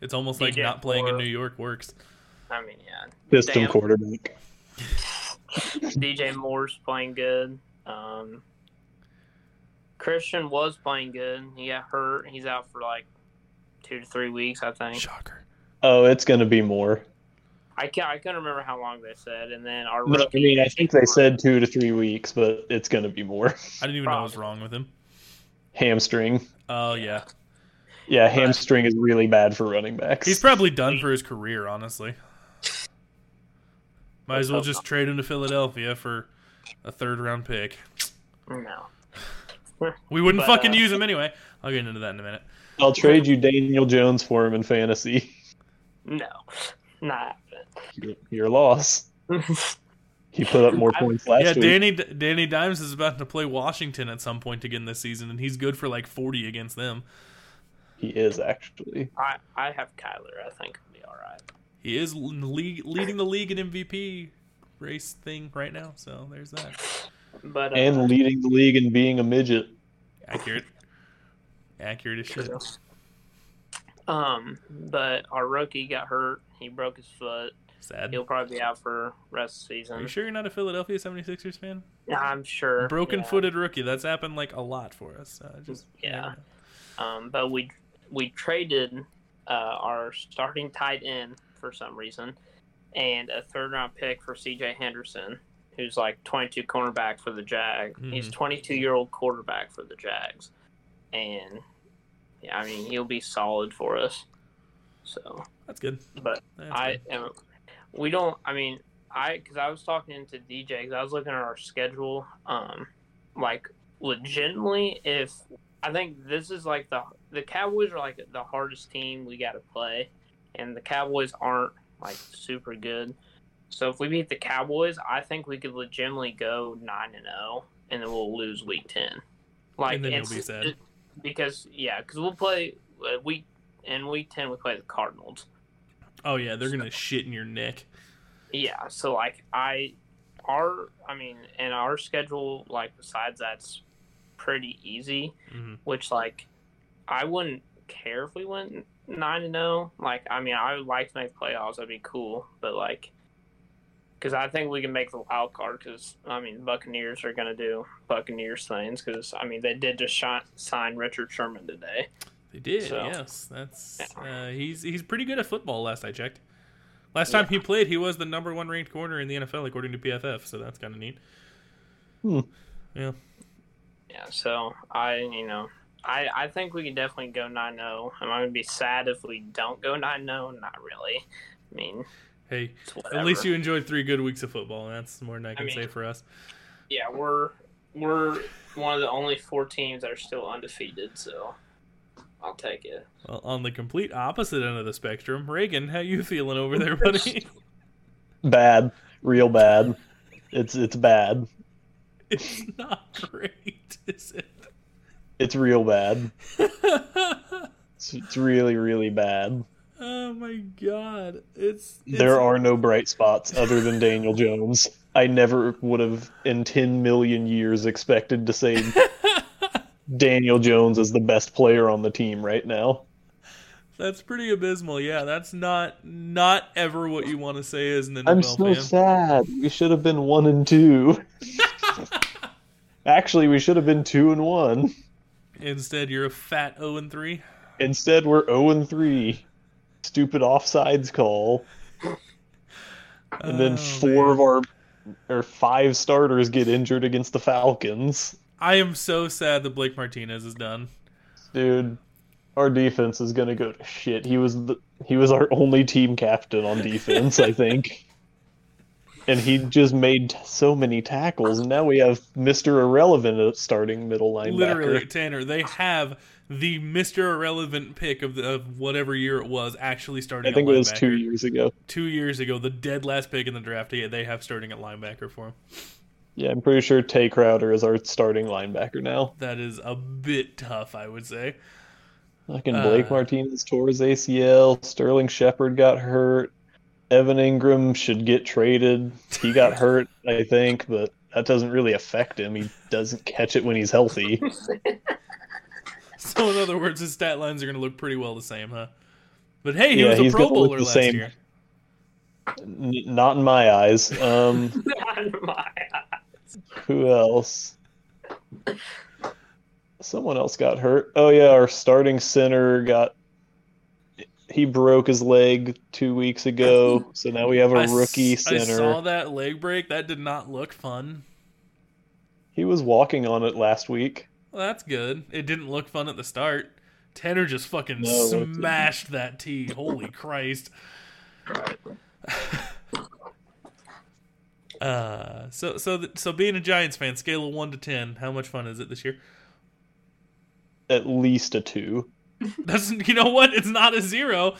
[0.00, 1.94] It's almost like not playing in New York works.
[2.50, 3.10] I mean, yeah.
[3.30, 3.70] System Damn.
[3.70, 4.36] quarterback.
[4.76, 7.58] DJ Moore's playing good.
[7.86, 8.42] Um,
[10.02, 11.44] Christian was playing good.
[11.54, 12.26] He got hurt.
[12.26, 13.06] He's out for like
[13.84, 15.00] two to three weeks, I think.
[15.00, 15.44] Shocker.
[15.84, 17.04] Oh, it's gonna be more.
[17.76, 18.08] I can't.
[18.08, 19.52] I couldn't remember how long they said.
[19.52, 22.66] And then our No, I mean, I think they said two to three weeks, but
[22.68, 23.46] it's gonna be more.
[23.80, 24.88] I didn't even know what was wrong with him.
[25.72, 26.44] Hamstring.
[26.68, 27.22] Oh yeah.
[28.08, 30.26] Yeah, hamstring is really bad for running backs.
[30.26, 32.16] He's probably done for his career, honestly.
[34.26, 36.26] Might as well just trade him to Philadelphia for
[36.82, 37.78] a third round pick.
[38.50, 38.86] no.
[40.10, 41.32] We wouldn't But, fucking uh, use him anyway.
[41.62, 42.42] I'll get into that in a minute.
[42.80, 45.30] I'll trade you Daniel Jones for him in fantasy.
[46.04, 46.26] No.
[47.00, 47.36] Not
[47.94, 49.10] Your, your loss.
[50.32, 51.62] He put up more points last yeah, week.
[51.62, 55.38] Danny Danny Dimes is about to play Washington at some point again this season, and
[55.38, 57.02] he's good for like forty against them.
[57.98, 59.10] He is actually.
[59.18, 60.44] I, I have Kyler.
[60.46, 61.40] I think it'll be all right.
[61.82, 64.30] He is in leading the league in MVP
[64.78, 65.92] race thing right now.
[65.96, 66.80] So there's that.
[67.44, 69.68] But uh, And leading the league and being a midget.
[70.28, 70.64] Accurate.
[71.80, 72.50] Accurate as shit.
[74.08, 76.42] um, but our rookie got hurt.
[76.60, 77.52] He broke his foot.
[77.80, 78.10] Sad.
[78.10, 80.96] He'll probably be out for rest of the Are you sure you're not a Philadelphia
[80.96, 81.82] 76ers fan?
[82.06, 82.86] Yeah, I'm sure.
[82.86, 83.26] Broken yeah.
[83.26, 83.82] footed rookie.
[83.82, 85.40] That's happened like a lot for us.
[85.40, 86.34] Uh, just Yeah.
[86.98, 87.70] Um, but we
[88.10, 89.04] we traded
[89.48, 92.36] uh, our starting tight end for some reason,
[92.94, 94.76] and a third round pick for C.J.
[94.78, 95.40] Henderson,
[95.76, 97.96] who's like 22 cornerback for the Jag.
[98.10, 98.32] He's Mhm.
[98.32, 100.50] 22 year old quarterback for the Jags,
[101.12, 101.60] and
[102.42, 104.26] yeah, I mean he'll be solid for us.
[105.04, 105.98] So, That's good.
[106.22, 107.00] but That's I good.
[107.10, 107.30] am.
[107.92, 108.36] We don't.
[108.44, 108.80] I mean,
[109.10, 112.26] I because I was talking to DJ because I was looking at our schedule.
[112.46, 112.86] Um,
[113.36, 113.68] like
[114.00, 115.32] legitimately, if
[115.82, 119.52] I think this is like the the Cowboys are like the hardest team we got
[119.52, 120.10] to play,
[120.54, 123.14] and the Cowboys aren't like super good.
[123.72, 127.64] So if we beat the Cowboys, I think we could legitimately go nine and zero,
[127.90, 129.20] and then we'll lose week ten.
[129.78, 130.66] Like And then you'll be sad.
[130.66, 130.76] it-
[131.22, 133.44] because yeah, because we'll play uh, week
[133.84, 135.46] in week ten we play the Cardinals.
[136.24, 137.84] Oh yeah, they're gonna shit in your neck.
[138.52, 139.94] Yeah, so like I
[140.46, 143.82] our I mean, and our schedule like besides that's
[144.36, 146.46] pretty easy, hmm which like
[147.08, 149.92] I wouldn't care if we went 9 and 0.
[149.98, 153.10] Like I mean, I would like to make playoffs, that'd be cool, but like
[154.22, 157.32] cuz I think we can make the wild card cuz I mean, the Buccaneers are
[157.34, 161.66] going to do Buccaneers things cuz I mean, they did just shi- sign Richard Sherman
[161.66, 162.08] today.
[162.52, 163.46] They did, So- yes.
[163.50, 165.82] That's uh, he's he's pretty good at football.
[165.82, 166.40] Last I checked.
[167.14, 169.92] Last time he played, he was the number one ranked corner in the NFL according
[169.92, 170.46] to PFF.
[170.46, 171.18] So that's kind of neat.
[172.22, 172.40] Hmm.
[172.94, 173.12] Yeah.
[174.08, 175.68] Yeah, so I, you know,
[176.04, 178.12] I I think we can definitely go 9-0.
[178.20, 180.60] Am I going to be sad if we don't go 9-0?
[180.60, 181.24] Not really.
[181.26, 182.04] I mean,
[182.52, 182.74] Hey,
[183.14, 184.86] at least you enjoyed three good weeks of football.
[184.90, 186.22] That's more than I can mean- say for us.
[186.90, 187.52] Yeah, we're
[187.94, 188.42] we're
[188.74, 191.54] one of the only four teams that are still undefeated, so
[192.42, 193.06] I'll take it.
[193.26, 196.94] Well, on the complete opposite end of the spectrum, Reagan, how you feeling over there,
[196.94, 197.46] buddy?
[198.44, 199.96] Bad, real bad.
[200.50, 201.46] It's it's bad.
[202.28, 204.44] it's not great, is it?
[205.38, 206.30] It's real bad.
[207.96, 209.64] It's, it's really really bad.
[210.02, 214.88] Oh my god, it's, it's There are no bright spots other than Daniel Jones.
[215.14, 218.82] I never would have in 10 million years expected to say
[220.16, 223.02] Daniel Jones is the best player on the team right now.
[223.98, 225.00] That's pretty abysmal.
[225.00, 228.74] Yeah, that's not not ever what you want to say as an NFL I'm so
[228.74, 228.82] fan.
[228.82, 229.44] sad.
[229.62, 231.22] We should have been 1 and 2.
[233.06, 234.94] Actually, we should have been 2 and 1.
[235.60, 237.42] Instead, you're a fat 0 and 3.
[237.78, 239.46] Instead, we're 0 and 3.
[240.02, 241.64] Stupid offsides call.
[243.40, 244.30] And then Oh, four man.
[244.32, 244.62] of our
[245.28, 248.36] or five starters get injured against the Falcons.
[248.60, 250.88] I am so sad that Blake Martinez is done.
[251.52, 251.96] Dude,
[252.56, 254.24] our defense is gonna go to shit.
[254.26, 258.06] He was the he was our only team captain on defense, I think.
[259.28, 262.80] And he just made so many tackles, and now we have Mr.
[262.82, 264.56] Irrelevant starting middle linebacker.
[264.56, 266.18] Literally, Tanner, they have
[266.60, 267.32] the Mr.
[267.34, 270.78] Irrelevant pick of, the, of whatever year it was actually starting I think at it
[270.78, 271.72] was two years ago.
[271.88, 274.78] Two years ago, the dead last pick in the draft, yeah, they have starting at
[274.78, 275.54] linebacker for him.
[276.34, 279.34] Yeah, I'm pretty sure Tae Crowder is our starting linebacker now.
[279.38, 281.56] That is a bit tough, I would say.
[282.46, 283.14] Fucking Blake Uh.
[283.14, 284.82] Martinez tore his ACL.
[284.84, 286.52] Sterling Shepard got hurt.
[287.10, 289.12] Evan Engram should get traded.
[289.42, 292.54] He got hurt, I think, but that doesn't really affect him.
[292.54, 294.42] He doesn't catch it when he's healthy.
[296.24, 298.70] So, in other words, his stat lines are going to look pretty well the same,
[298.70, 298.86] huh?
[299.64, 301.14] But hey, he Yeah, was a he's Pro Bowler the last same.
[301.14, 301.32] year.
[302.60, 304.12] N- not in my eyes.
[304.20, 304.70] Um,
[305.42, 306.58] My- eyes.
[306.86, 307.74] who else?
[310.00, 311.12] Someone else got hurt.
[311.16, 313.14] Oh yeah, our starting center got.
[314.50, 318.32] He broke his leg two weeks ago, so now we have a I s- rookie
[318.32, 318.76] I center.
[318.76, 319.88] saw that leg break.
[319.88, 321.22] That did not look fun.
[322.52, 324.28] He was walking on it last week.
[324.52, 325.24] Well, that's good.
[325.32, 326.70] It didn't look fun at the start.
[327.14, 329.72] Tanner just fucking No, smashed that tee.
[329.72, 330.70] Holy Christ.
[334.80, 338.32] Uh, so so th- so being a Giants fan, scale of one to ten, how
[338.32, 339.16] much fun is it this year?
[340.90, 342.10] At least a two.
[342.64, 343.54] That's you know what?
[343.54, 344.56] It's not a zero.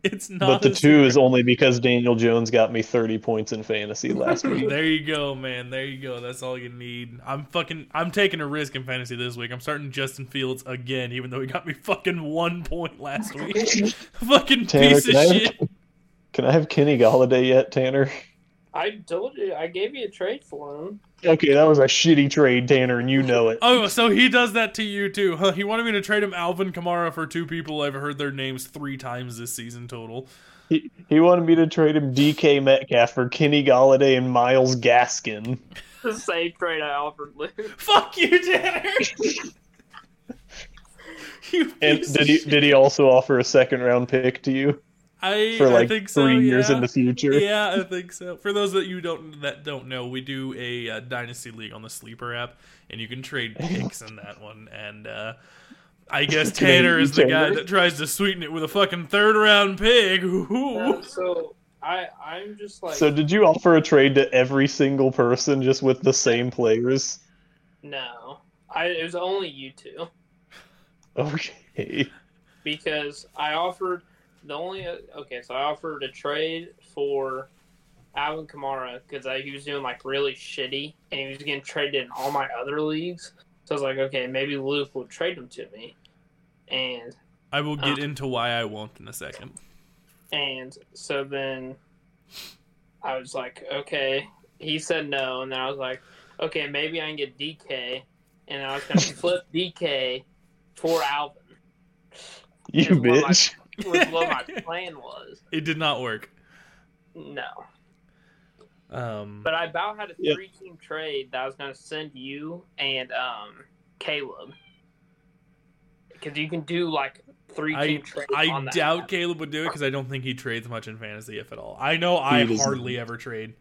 [0.04, 0.40] It's not.
[0.40, 1.04] but the two zero.
[1.04, 4.66] is only because Daniel Jones got me 30 points in fantasy last week.
[4.66, 5.68] There you go, man.
[5.68, 6.20] There you go.
[6.20, 7.20] That's all you need.
[7.26, 7.88] I'm fucking.
[7.92, 9.52] I'm taking a risk in fantasy this week.
[9.52, 13.56] I'm starting Justin Fields again, even though he got me fucking one point last week.
[14.14, 15.60] fucking Tanner, piece of I, shit.
[15.60, 15.68] have,
[16.32, 18.10] can I have Kenny Golladay yet, Tanner?
[18.72, 21.00] I told you, I gave you a trade for him.
[21.24, 23.58] Okay, that was a shitty trade, Tanner, and you know it.
[23.62, 25.36] Oh, so he does that to you too?
[25.36, 25.52] Huh?
[25.52, 28.66] He wanted me to trade him Alvin Kamara for two people I've heard their names
[28.66, 30.28] three times this season total.
[30.68, 35.58] He, he wanted me to trade him DK Metcalf for Kenny Golladay and Myles Gaskin.
[36.02, 37.60] The same trade I offered Luke.
[37.76, 38.82] Fuck you, Tanner.
[41.52, 42.48] you And did he shit.
[42.48, 44.80] did he also offer a second round pick to you
[45.22, 46.76] I, for I like think so, three years yeah.
[46.76, 47.32] in the future?
[47.32, 48.36] Yeah, I think so.
[48.36, 51.82] For those that you don't that don't know, we do a uh, dynasty league on
[51.82, 52.56] the Sleeper app,
[52.88, 54.68] and you can trade picks in that one.
[54.72, 55.34] And uh,
[56.10, 59.36] I guess Tanner is the guy that tries to sweeten it with a fucking third
[59.36, 60.22] round pick.
[60.22, 60.78] Ooh.
[60.78, 65.12] Uh, so I, I'm just like, So did you offer a trade to every single
[65.12, 67.20] person just with the same players?
[67.82, 68.38] no.
[68.72, 70.06] I, it was only you two
[71.16, 72.08] Okay.
[72.62, 74.02] because I offered
[74.44, 75.42] the only okay.
[75.42, 77.48] So I offered a trade for
[78.16, 82.08] Alvin Kamara because he was doing like really shitty and he was getting traded in
[82.16, 83.32] all my other leagues.
[83.64, 85.94] So I was like, okay, maybe Luke will trade him to me,
[86.68, 87.14] and
[87.52, 88.02] I will get Uh.
[88.02, 89.52] into why I won't in a second.
[90.32, 91.76] And so then
[93.02, 94.28] I was like, okay.
[94.58, 96.02] He said no, and then I was like,
[96.40, 98.02] okay, maybe I can get DK,
[98.48, 100.24] and I was gonna flip DK
[100.74, 101.42] for Alvin.
[102.72, 103.54] You Is my- bitch.
[103.86, 105.42] Was what my plan was.
[105.52, 106.30] It did not work.
[107.14, 107.42] No,
[108.90, 110.34] Um, but I about had a Yeah.
[110.34, 113.64] three-team trade that I was gonna send you and um
[113.98, 114.52] Caleb.
[116.12, 119.08] because you can do like three I team trades I on doubt app.
[119.08, 121.58] Caleb would do it because I don't think he trades much in fantasy, if at
[121.58, 121.76] all.
[121.80, 122.64] I know I doesn't.
[122.64, 123.54] hardly ever trade.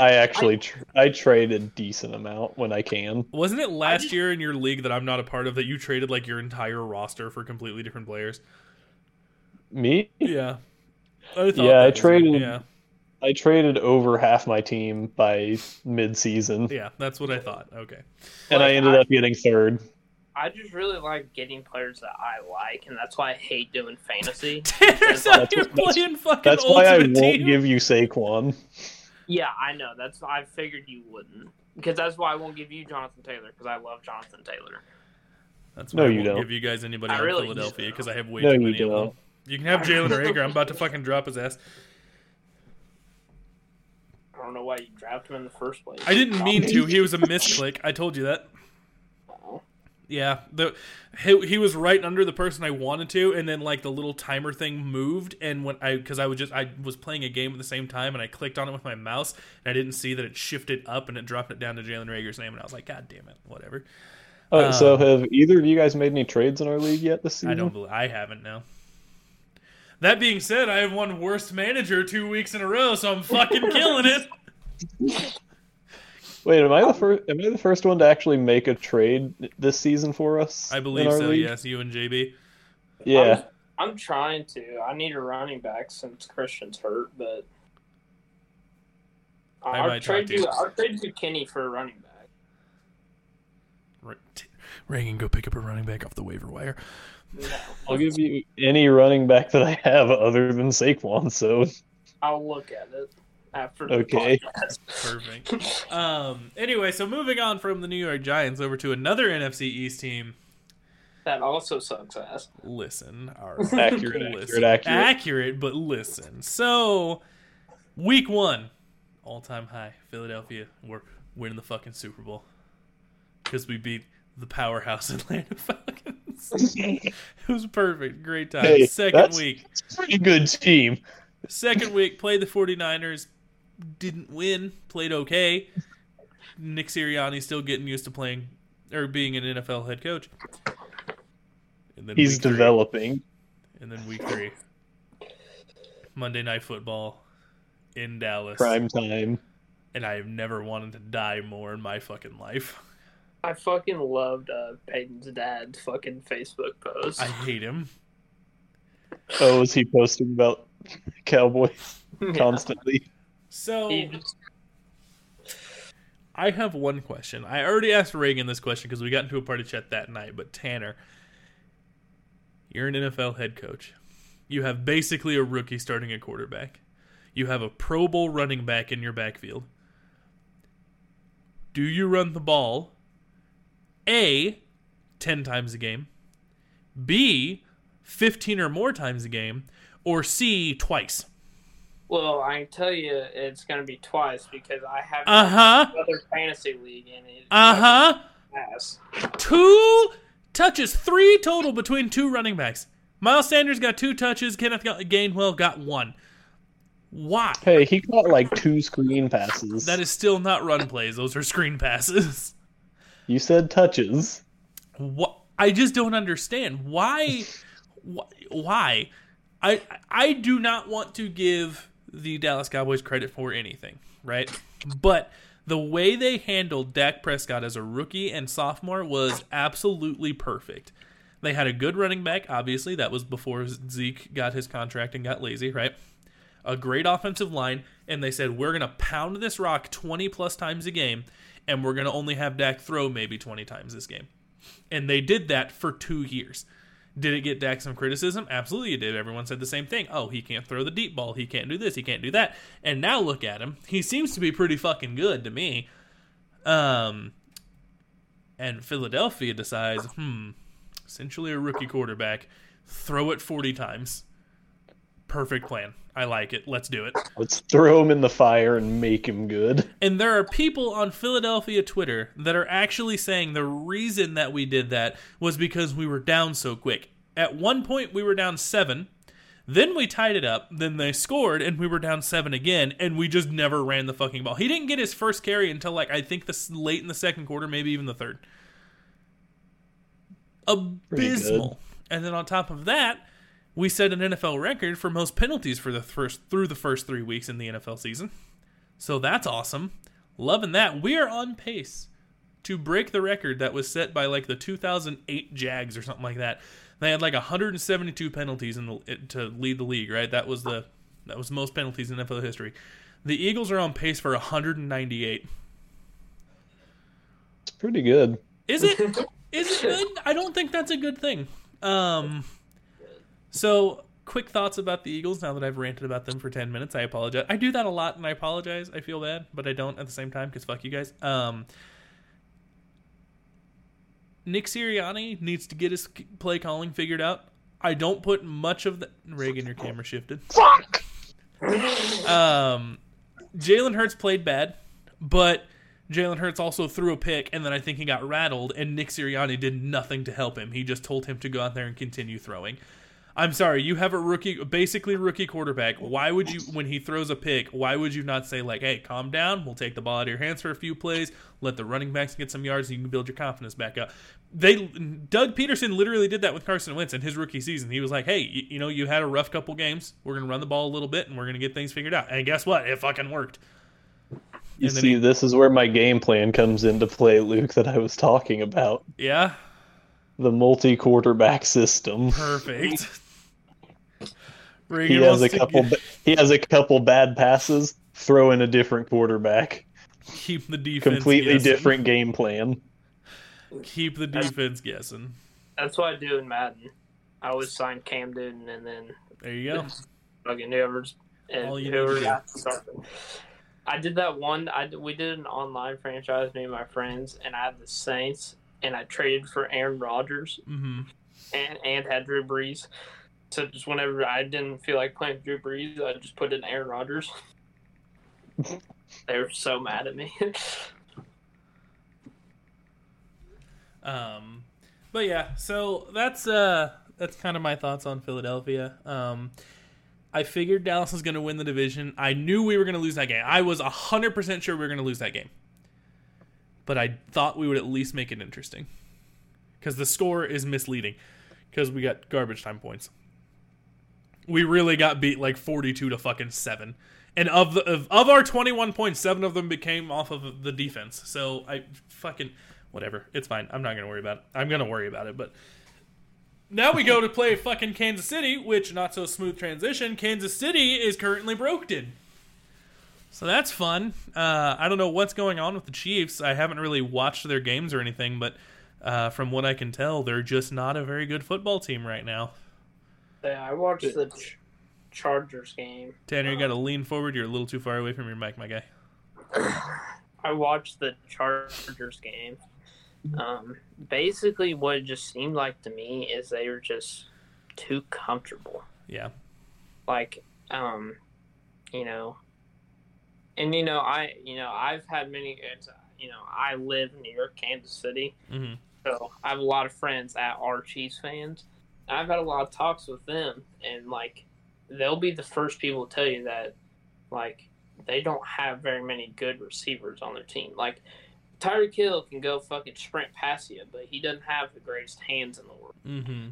[0.00, 3.24] I actually tr- I trade a decent amount when I can.
[3.32, 5.64] Wasn't it last just- year in your league that I'm not a part of that
[5.66, 8.40] you traded like your entire roster for completely different players?
[9.72, 10.56] Me, Yeah.
[11.36, 12.60] I Yeah, I traded- Yeah,
[13.22, 17.68] I traded over half my team by mid-season, yeah, that's what I thought.
[17.72, 18.00] Okay.
[18.50, 19.80] and I ended I- up getting third.
[20.34, 23.96] I just really like getting players that I like, and that's why I hate doing
[23.98, 24.62] fantasy.
[24.62, 27.46] Tanner's That's- out here that's- playing fucking That's why I ultimate won't team.
[27.46, 28.54] give you Saquon.
[29.26, 29.92] yeah, I know.
[29.96, 33.66] That's I figured you wouldn't, because that's why I won't give you Jonathan Taylor, because
[33.66, 34.82] I love Jonathan Taylor.
[35.76, 36.36] That's No, I you won't don't.
[36.40, 38.66] give you guys anybody I on really Philadelphia because I have way No, too you
[38.68, 39.10] many of them.
[39.44, 39.52] Don't.
[39.52, 40.42] You can have Jalen Reagor.
[40.42, 41.58] I'm about to fucking drop his ass.
[44.34, 46.00] I don't know why you drafted him in the first place.
[46.06, 46.84] I didn't mean to.
[46.86, 47.78] He was a misclick.
[47.84, 48.48] I told you that.
[50.08, 50.74] Yeah, the
[51.20, 54.12] he, he was right under the person I wanted to, and then like the little
[54.12, 57.52] timer thing moved, and when I because I was just I was playing a game
[57.52, 59.32] at the same time, and I clicked on it with my mouse,
[59.64, 62.08] and I didn't see that it shifted up and it dropped it down to Jalen
[62.08, 63.84] Reagor's name, and I was like, God damn it, whatever.
[64.50, 67.22] Uh, so Um, have either of you guys made any trades in our league yet
[67.22, 67.50] this season?
[67.50, 68.64] I don't believe I haven't now.
[70.02, 73.22] That being said, I have won worst manager two weeks in a row, so I'm
[73.22, 74.28] fucking killing it.
[76.44, 77.22] Wait, am I the um, first?
[77.28, 80.72] Am I the first one to actually make a trade this season for us?
[80.72, 81.28] I believe our so.
[81.28, 81.42] league?
[81.42, 82.32] Yes, you and JB.
[83.04, 83.44] Yeah.
[83.78, 84.80] I'm, I'm trying to.
[84.80, 87.46] I need a running back since Christian's hurt, but
[89.62, 90.40] I I'll might trade talk to you.
[90.40, 90.46] you.
[90.48, 92.28] I'll trade you Kenny for a running back.
[94.02, 94.48] Ra- t-
[94.88, 96.74] Reagan, go pick up a running back off the waiver wire.
[97.38, 97.46] No,
[97.88, 101.30] I'll give you any running back that I have other than Saquon.
[101.32, 101.64] So
[102.22, 103.10] I'll look at it
[103.54, 104.38] after the Okay.
[104.38, 104.78] podcast.
[105.50, 105.92] Perfect.
[105.92, 106.50] Um.
[106.56, 110.34] Anyway, so moving on from the New York Giants over to another NFC East team.
[111.24, 112.48] That also sucks ass.
[112.64, 113.92] Listen, all accurate, right.
[113.92, 114.64] accurate, Listen.
[114.64, 114.96] accurate.
[114.96, 116.42] accurate, but listen.
[116.42, 117.22] So,
[117.96, 118.70] week one,
[119.22, 119.94] all time high.
[120.08, 121.02] Philadelphia, we're
[121.36, 122.44] winning the fucking Super Bowl
[123.44, 124.04] because we beat
[124.36, 126.16] the powerhouse Atlanta Falcons.
[126.52, 127.14] it
[127.48, 128.64] was perfect, great time.
[128.64, 130.98] Hey, Second week, Pretty good team.
[131.48, 133.26] second week, played the 49ers,
[133.98, 135.68] didn't win, played okay.
[136.58, 138.48] Nick Sirianni still getting used to playing
[138.92, 140.28] or being an NFL head coach.
[141.96, 143.22] And then He's developing.
[143.80, 144.50] and then week three,
[146.14, 147.24] Monday Night Football
[147.96, 148.58] in Dallas.
[148.58, 149.38] Prime time.
[149.94, 152.80] And I have never wanted to die more in my fucking life.
[153.44, 157.20] I fucking loved uh, Peyton's dad's fucking Facebook post.
[157.20, 157.88] I hate him.
[159.40, 160.66] Oh, is he posting about
[161.24, 162.32] Cowboys Yeah.
[162.34, 163.04] constantly?
[163.48, 164.36] So just-
[166.34, 167.44] I have one question.
[167.44, 170.34] I already asked Reagan this question because we got into a party chat that night.
[170.34, 170.96] But Tanner,
[172.70, 173.92] you're an NFL head coach.
[174.48, 176.80] You have basically a rookie starting a quarterback.
[177.34, 179.64] You have a Pro Bowl running back in your backfield.
[181.74, 182.92] Do you run the ball?
[184.08, 184.60] A,
[185.18, 186.08] 10 times a game.
[187.06, 187.64] B,
[188.02, 189.64] 15 or more times a game.
[190.04, 191.26] Or C, twice.
[192.08, 195.86] well, I can tell you it's gonna be twice because I have Uh huh.
[195.94, 197.44] another fantasy league in it.
[197.50, 198.18] Uh huh.
[199.38, 200.08] Two
[200.52, 202.86] touches, three total between two running backs.
[203.20, 204.56] Miles Sanders got two touches.
[204.56, 206.14] Kenneth Gainwell got one.
[207.10, 207.52] Why?
[207.62, 209.86] Hey, he got like two screen passes.
[209.86, 211.16] That is still not run plays.
[211.16, 212.54] Those are screen passes.
[213.26, 214.42] You said touches.
[214.98, 215.38] What?
[215.58, 217.44] I just don't understand why.
[218.04, 219.10] wh- Why?
[219.62, 219.80] I
[220.10, 224.50] I do not want to give the Dallas Cowboys credit for anything, right?
[225.00, 225.30] But
[225.66, 230.90] the way they handled Dak Prescott as a rookie and sophomore was absolutely perfect.
[231.40, 232.94] They had a good running back, obviously.
[232.96, 235.92] That was before Zeke got his contract and got lazy, right?
[236.64, 240.54] A great offensive line, and they said, We're going to pound this rock 20 plus
[240.56, 241.24] times a game,
[241.66, 244.28] and we're going to only have Dak throw maybe 20 times this game.
[244.90, 246.64] And they did that for two years.
[247.18, 248.46] Did it get Dak some criticism?
[248.50, 249.14] Absolutely it did.
[249.14, 250.06] Everyone said the same thing.
[250.10, 251.34] Oh, he can't throw the deep ball.
[251.34, 251.94] He can't do this.
[251.94, 252.56] He can't do that.
[252.82, 253.76] And now look at him.
[253.86, 255.88] He seems to be pretty fucking good to me.
[256.64, 257.32] Um,
[258.58, 260.50] and Philadelphia decides, hmm,
[261.06, 262.48] essentially a rookie quarterback,
[262.86, 264.24] throw it 40 times.
[265.28, 265.94] Perfect plan.
[266.14, 266.68] I like it.
[266.68, 267.14] Let's do it.
[267.38, 269.88] Let's throw him in the fire and make him good.
[270.02, 274.66] And there are people on Philadelphia Twitter that are actually saying the reason that we
[274.66, 277.10] did that was because we were down so quick.
[277.34, 279.08] At one point, we were down seven.
[279.66, 280.68] Then we tied it up.
[280.70, 282.92] Then they scored, and we were down seven again.
[283.00, 284.56] And we just never ran the fucking ball.
[284.56, 287.46] He didn't get his first carry until like I think this late in the second
[287.46, 288.38] quarter, maybe even the third.
[290.66, 291.78] abysmal.
[292.10, 293.26] And then on top of that,
[293.74, 297.22] we set an NFL record for most penalties for the first through the first three
[297.22, 298.30] weeks in the NFL season.
[298.98, 299.92] So that's awesome.
[300.38, 301.02] Loving that.
[301.02, 302.08] We are on pace
[302.64, 306.36] to break the record that was set by like the 2008 Jags or something like
[306.36, 306.60] that.
[307.00, 310.30] They had like 172 penalties in the, to lead the league, right?
[310.30, 310.84] That was the
[311.26, 312.72] that was most penalties in NFL history.
[313.24, 315.46] The Eagles are on pace for 198.
[317.62, 318.38] It's pretty good.
[318.68, 318.98] Is it?
[319.52, 320.06] Is it good?
[320.24, 321.46] I don't think that's a good thing.
[321.82, 322.44] Um,
[323.52, 325.40] so quick thoughts about the Eagles.
[325.42, 327.46] Now that I've ranted about them for ten minutes, I apologize.
[327.48, 328.90] I do that a lot, and I apologize.
[328.92, 331.12] I feel bad, but I don't at the same time because fuck you guys.
[331.22, 331.66] Um,
[334.44, 336.08] Nick Sirianni needs to get his
[336.40, 337.44] play calling figured out.
[337.80, 339.66] I don't put much of the Reagan.
[339.66, 340.40] Your camera shifted.
[340.42, 341.04] Fuck.
[342.28, 342.98] Um,
[343.56, 344.74] Jalen Hurts played bad,
[345.20, 345.64] but
[346.10, 349.08] Jalen Hurts also threw a pick, and then I think he got rattled, and Nick
[349.08, 350.72] Sirianni did nothing to help him.
[350.72, 352.78] He just told him to go out there and continue throwing.
[353.34, 355.96] I'm sorry, you have a rookie, basically rookie quarterback.
[355.96, 358.98] Why would you, when he throws a pick, why would you not say like, "Hey,
[358.98, 359.64] calm down.
[359.64, 361.32] We'll take the ball out of your hands for a few plays.
[361.62, 364.10] Let the running backs get some yards, and you can build your confidence back up."
[364.54, 367.90] They, Doug Pederson, literally did that with Carson Wentz in his rookie season.
[367.90, 370.12] He was like, "Hey, you, you know, you had a rough couple games.
[370.24, 372.26] We're gonna run the ball a little bit, and we're gonna get things figured out."
[372.30, 372.86] And guess what?
[372.86, 373.58] It fucking worked.
[374.78, 377.96] You see, he- this is where my game plan comes into play, Luke, that I
[377.98, 379.04] was talking about.
[379.16, 379.52] Yeah,
[380.38, 382.30] The multi quarterback system.
[382.32, 383.08] perfect.
[385.00, 389.08] He has a couple get- he has a couple bad passes, throw in a different
[389.10, 389.86] quarterback.
[390.24, 391.72] keep the defense Completely guessing.
[391.72, 392.80] different game plan.
[393.82, 395.34] Keep the defense guessing.
[395.76, 396.90] That's what I do in Madden.
[397.40, 399.86] I always sign Cam Newton and then There you go.
[400.44, 401.16] fucking whoever's
[401.48, 402.24] and All you need whoever to do.
[402.26, 402.94] got started.
[403.86, 404.68] I did that one.
[404.68, 407.86] I did- we did an online franchise, me and my friends, and I had the
[407.86, 411.00] Saints, and I traded for Aaron Rodgers hmm
[411.52, 412.86] and and had Drew Brees.
[413.52, 416.88] So just whenever I didn't feel like playing Drew Brees, I just put in Aaron
[416.88, 417.30] Rodgers.
[419.26, 420.32] they were so mad at me.
[424.04, 424.64] Um,
[425.12, 428.94] but yeah, so that's uh that's kind of my thoughts on Philadelphia.
[429.06, 429.52] Um,
[430.32, 432.12] I figured Dallas was going to win the division.
[432.18, 433.44] I knew we were going to lose that game.
[433.46, 435.50] I was hundred percent sure we were going to lose that game,
[436.84, 438.88] but I thought we would at least make it interesting
[439.78, 441.14] because the score is misleading
[441.70, 443.08] because we got garbage time points.
[444.46, 446.94] We really got beat like forty-two to fucking seven.
[447.36, 450.62] And of the of, of our twenty one points, seven of them became off of
[450.62, 451.22] the defense.
[451.24, 452.50] So I fucking
[452.90, 453.26] whatever.
[453.32, 453.68] It's fine.
[453.70, 454.44] I'm not gonna worry about it.
[454.54, 455.52] I'm gonna worry about it, but
[456.68, 460.16] now we go to play fucking Kansas City, which not so smooth transition.
[460.16, 462.12] Kansas City is currently broken.
[463.30, 464.12] So that's fun.
[464.36, 466.40] Uh, I don't know what's going on with the Chiefs.
[466.42, 468.56] I haven't really watched their games or anything, but
[469.00, 472.24] uh, from what I can tell, they're just not a very good football team right
[472.24, 472.50] now.
[473.44, 474.58] Yeah, I watched the Ch-
[475.10, 476.14] Chargers game.
[476.26, 477.34] Tanner, you got to lean forward.
[477.34, 478.84] You're a little too far away from your mic, my guy.
[480.44, 482.56] I watched the Chargers game.
[483.38, 483.76] Um,
[484.08, 487.26] basically, what it just seemed like to me is they were just
[487.76, 488.82] too comfortable.
[489.06, 489.28] Yeah.
[490.08, 491.16] Like, um,
[491.92, 492.36] you know,
[493.56, 495.60] and you know, I, you know, I've had many.
[495.72, 498.74] It's, you know, I live in New York, Kansas City, mm-hmm.
[499.04, 501.64] so I have a lot of friends that are Chiefs fans.
[502.08, 504.44] I've had a lot of talks with them, and like,
[504.88, 506.74] they'll be the first people to tell you that,
[507.30, 507.68] like,
[508.06, 510.72] they don't have very many good receivers on their team.
[510.76, 511.02] Like,
[511.60, 515.58] Tyreek Hill can go fucking sprint past you, but he doesn't have the greatest hands
[515.58, 515.94] in the world.
[516.06, 516.48] Mm-hmm.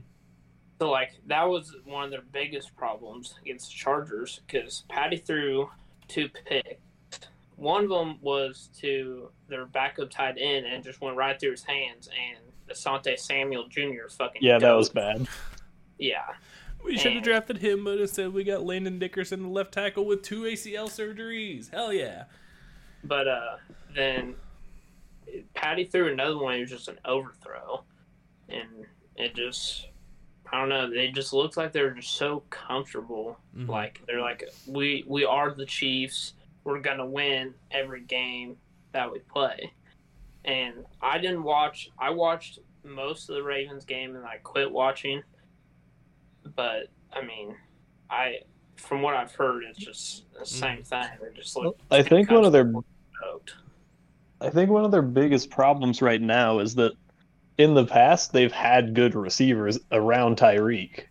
[0.80, 5.68] So like that was one of their biggest problems against the Chargers because Patty threw
[6.08, 6.80] two picks.
[7.56, 11.64] One of them was to their backup tight end and just went right through his
[11.64, 12.38] hands, and
[12.70, 14.08] Asante Samuel Jr.
[14.10, 15.26] fucking Yeah, that was bad.
[15.98, 16.24] yeah.
[16.84, 20.22] We should have drafted him, but instead we got Landon Dickerson, the left tackle, with
[20.22, 21.70] two ACL surgeries.
[21.70, 22.24] Hell yeah.
[23.04, 23.56] But uh,
[23.94, 24.34] then
[25.54, 26.54] Patty threw another one.
[26.54, 27.84] It was just an overthrow,
[28.48, 29.88] and it just
[30.50, 30.88] I don't know.
[30.90, 33.38] They just looked like they were just so comfortable.
[33.56, 33.68] Mhm.
[33.68, 36.32] Like they're like we we are the Chiefs.
[36.64, 38.56] We're gonna win every game
[38.92, 39.70] that we play.
[40.44, 41.90] And I didn't watch.
[41.98, 45.22] I watched most of the Ravens game, and I quit watching.
[46.56, 47.54] But I mean,
[48.08, 48.36] I
[48.76, 51.04] from what I've heard, it's just the same thing.
[51.20, 51.78] They just look.
[51.90, 52.70] I think one of their
[53.18, 53.54] stoked.
[54.40, 56.92] I think one of their biggest problems right now is that
[57.58, 61.02] in the past they've had good receivers around Tyreek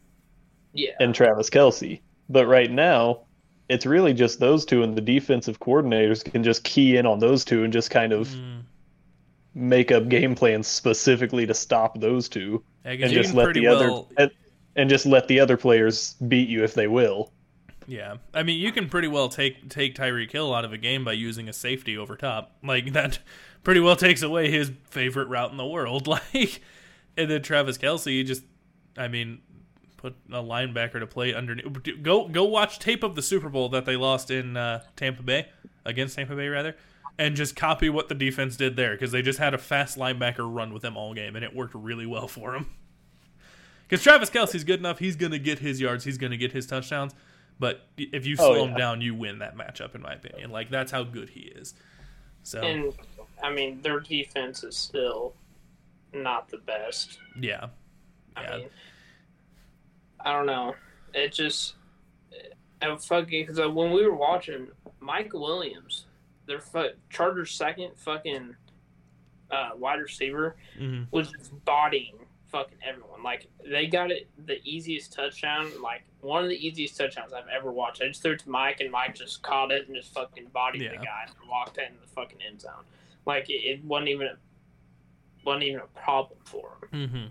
[0.74, 0.94] Yeah.
[1.00, 2.02] and Travis Kelce.
[2.28, 3.28] But right now,
[3.70, 7.46] it's really just those two, and the defensive coordinators can just key in on those
[7.46, 8.64] two and just kind of Mm.
[9.60, 13.90] Make up game plans specifically to stop those two, Yeah, and just let the other
[13.92, 14.32] well- and,
[14.76, 17.32] and just let the other players beat you if they will.
[17.86, 21.04] Yeah, I mean, you can pretty well take take Tyreek Hill out of a game
[21.04, 22.56] by using a safety over top.
[22.64, 23.20] Like that,
[23.64, 26.08] pretty well takes away his favorite route in the world.
[26.34, 26.62] Like,
[27.18, 28.44] and then Travis Kelce, you just,
[28.96, 29.42] I mean,
[29.98, 31.66] put a linebacker to play underneath.
[32.02, 35.48] Go go watch tape of the Super Bowl that they lost in uh, Tampa Bay
[35.84, 36.78] against Tampa Bay rather,
[37.20, 40.52] and just copy what the defense did there because they just had a fast linebacker
[40.52, 42.72] run with them all game and it worked really well for them.
[43.88, 46.52] Because Travis Kelce's good enough, he's going to get his yards, he's going to get
[46.52, 47.14] his touchdowns.
[47.60, 50.50] But if you Oh, slow him down, you win that matchup, in my opinion.
[50.50, 51.74] Like that's how good he is.
[52.44, 52.94] So And
[53.44, 55.34] I mean, their defense is still
[56.14, 57.20] not the best.
[57.40, 57.68] yeah,
[58.36, 58.58] I Yeah.
[58.58, 58.70] mean,
[60.26, 60.76] I don't know.
[61.14, 61.76] It just,
[62.82, 64.68] I'm fucking because uh, when we were watching
[65.02, 66.06] Mike Williams,
[66.50, 68.56] their fu- Chargers second fucking
[69.52, 72.16] uh, wide receiver hmm was just bodying
[72.48, 73.24] fucking everyone.
[73.24, 77.72] Like they got it the easiest touchdown, like one of the easiest touchdowns I've ever
[77.72, 78.02] watched.
[78.02, 80.82] I just threw it to Mike and Mike just caught it and just fucking bodied
[80.92, 82.84] the guy and walked in the fucking end zone.
[83.26, 84.38] Like it, it wasn't even a,
[85.46, 87.10] wasn't even a problem for him.
[87.10, 87.26] hmm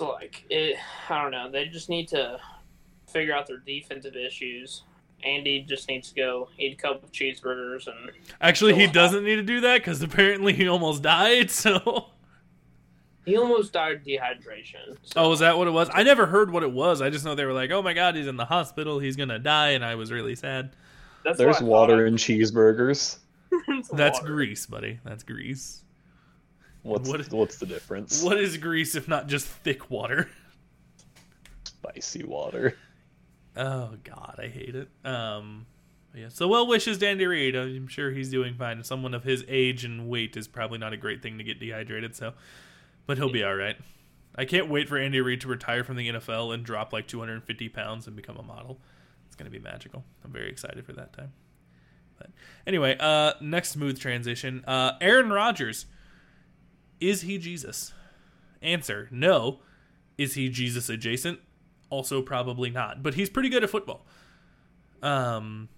[0.00, 0.76] So like it,
[1.08, 1.50] I don't know.
[1.50, 2.40] They just need to
[3.08, 4.82] figure out their defensive issues.
[5.24, 8.10] Andy just needs to go eat a couple of cheeseburgers and
[8.40, 11.50] Actually, he doesn't need to do that because apparently he almost died.
[11.60, 12.06] So,
[13.26, 14.96] he almost died dehydration.
[15.02, 15.90] So, oh, is that what it was?
[15.92, 17.02] I never heard what it was.
[17.02, 18.98] I just know they were like, "Oh my god, he's in the hospital.
[18.98, 20.70] He's gonna die," and I was really sad.
[21.22, 22.06] that's There's water thought.
[22.06, 23.18] in cheeseburgers.
[23.92, 24.26] That's water.
[24.32, 25.00] grease, buddy.
[25.04, 25.82] That's grease.
[26.82, 28.22] What's What- what's the difference?
[28.22, 30.30] What is grease if not just thick water?
[31.64, 32.76] Spicy water.
[33.56, 34.88] Oh God, I hate it.
[35.04, 35.66] Um,
[36.14, 36.28] yeah.
[36.28, 37.54] So well wishes to Andy Reid.
[37.54, 38.82] I'm sure he's doing fine.
[38.84, 42.16] Someone of his age and weight is probably not a great thing to get dehydrated.
[42.16, 42.32] So,
[43.06, 43.76] but he'll be all right.
[44.36, 47.68] I can't wait for Andy Reid to retire from the NFL and drop like 250
[47.68, 48.80] pounds and become a model.
[49.26, 50.04] It's gonna be magical.
[50.24, 51.32] I'm very excited for that time.
[52.18, 52.30] But
[52.66, 54.64] anyway, uh, next smooth transition.
[54.66, 55.86] Uh, Aaron Rodgers.
[57.00, 57.92] Is he Jesus?
[58.62, 59.60] Answer: No.
[60.18, 61.40] Is he Jesus adjacent?
[61.90, 63.02] Also, probably not.
[63.02, 64.06] But he's pretty good at football.
[65.02, 65.68] Um,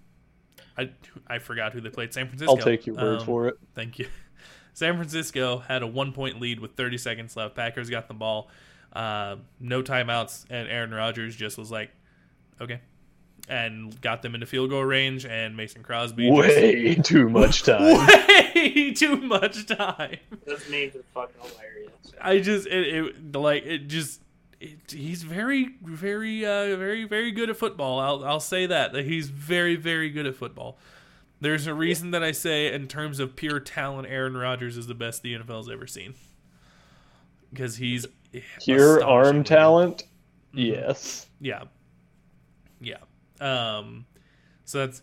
[0.76, 0.90] I
[1.26, 2.12] I forgot who they played.
[2.12, 2.52] San Francisco.
[2.52, 3.58] I'll take your word Um, for it.
[3.74, 4.08] Thank you.
[4.74, 7.54] San Francisco had a one point lead with 30 seconds left.
[7.54, 8.48] Packers got the ball,
[8.94, 11.90] uh, no timeouts, and Aaron Rodgers just was like,
[12.60, 12.80] okay,
[13.50, 15.26] and got them into field goal range.
[15.26, 17.82] And Mason Crosby just- Way too much time.
[18.54, 20.16] way too much time.
[20.46, 21.92] Those memes are fucking hilarious.
[22.20, 24.20] I just it, it like it just
[24.62, 27.98] it, he's very very uh very very good at football.
[27.98, 30.78] I'll I'll say that that he's very very good at football.
[31.40, 34.94] There's a reason that I say in terms of pure talent, Aaron Rodgers is the
[34.94, 36.14] best the NFL's ever seen
[37.52, 38.06] because he's
[38.64, 40.04] Pure arm talent.
[40.54, 40.66] Mhm.
[40.66, 41.26] Yes.
[41.40, 41.64] Yeah,
[42.80, 42.98] yeah.
[43.40, 44.06] Um,
[44.64, 45.02] so that's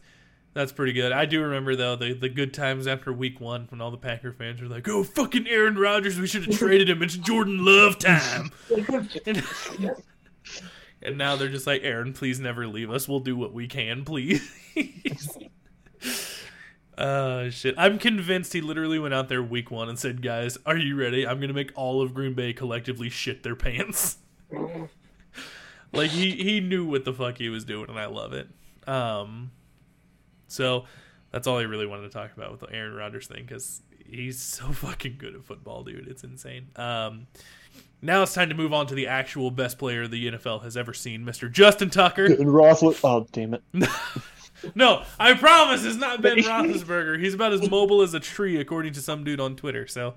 [0.53, 1.11] that's pretty good.
[1.11, 4.31] I do remember though the the good times after Week One when all the Packer
[4.33, 7.03] fans were like, "Oh, fucking Aaron Rodgers, we should have traded him.
[7.03, 8.51] It's Jordan Love time."
[9.25, 9.43] and,
[11.01, 13.07] and now they're just like, "Aaron, please never leave us.
[13.07, 14.49] We'll do what we can, please."
[16.97, 17.75] Uh shit.
[17.77, 21.25] I'm convinced he literally went out there week one and said, Guys, are you ready?
[21.25, 24.17] I'm gonna make all of Green Bay collectively shit their pants.
[25.93, 28.49] like he he knew what the fuck he was doing and I love it.
[28.85, 29.51] Um
[30.49, 30.83] so
[31.31, 34.39] that's all I really wanted to talk about with the Aaron Rodgers thing because he's
[34.41, 36.07] so fucking good at football, dude.
[36.09, 36.67] It's insane.
[36.75, 37.27] Um
[38.01, 40.93] now it's time to move on to the actual best player the NFL has ever
[40.93, 41.49] seen, Mr.
[41.51, 42.25] Justin Tucker.
[42.39, 42.99] And Roethlis.
[43.03, 43.63] Oh damn it!
[44.75, 47.17] No, I promise it's not Ben Roethlisberger.
[47.17, 49.87] He's about as mobile as a tree, according to some dude on Twitter.
[49.87, 50.15] So,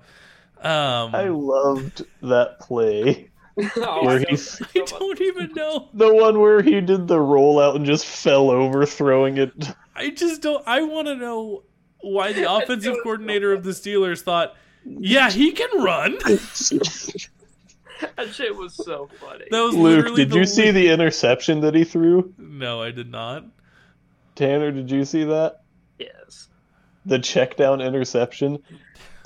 [0.61, 3.29] um, I loved that play.
[3.77, 5.87] Oh, Where I he's- don't- I don't even know.
[5.93, 9.53] The one where he did the rollout and just fell over, throwing it.
[9.95, 10.63] I just don't.
[10.67, 11.63] I want to know
[12.01, 16.13] why the offensive coordinator of the Steelers thought, yeah, he can run.
[16.23, 17.29] that
[18.31, 19.45] shit was so funny.
[19.49, 22.33] That was Luke, did the you see the interception that he threw?
[22.37, 23.45] No, I did not.
[24.35, 25.61] Tanner, did you see that?
[25.99, 26.49] Yes.
[27.05, 28.59] The check down interception.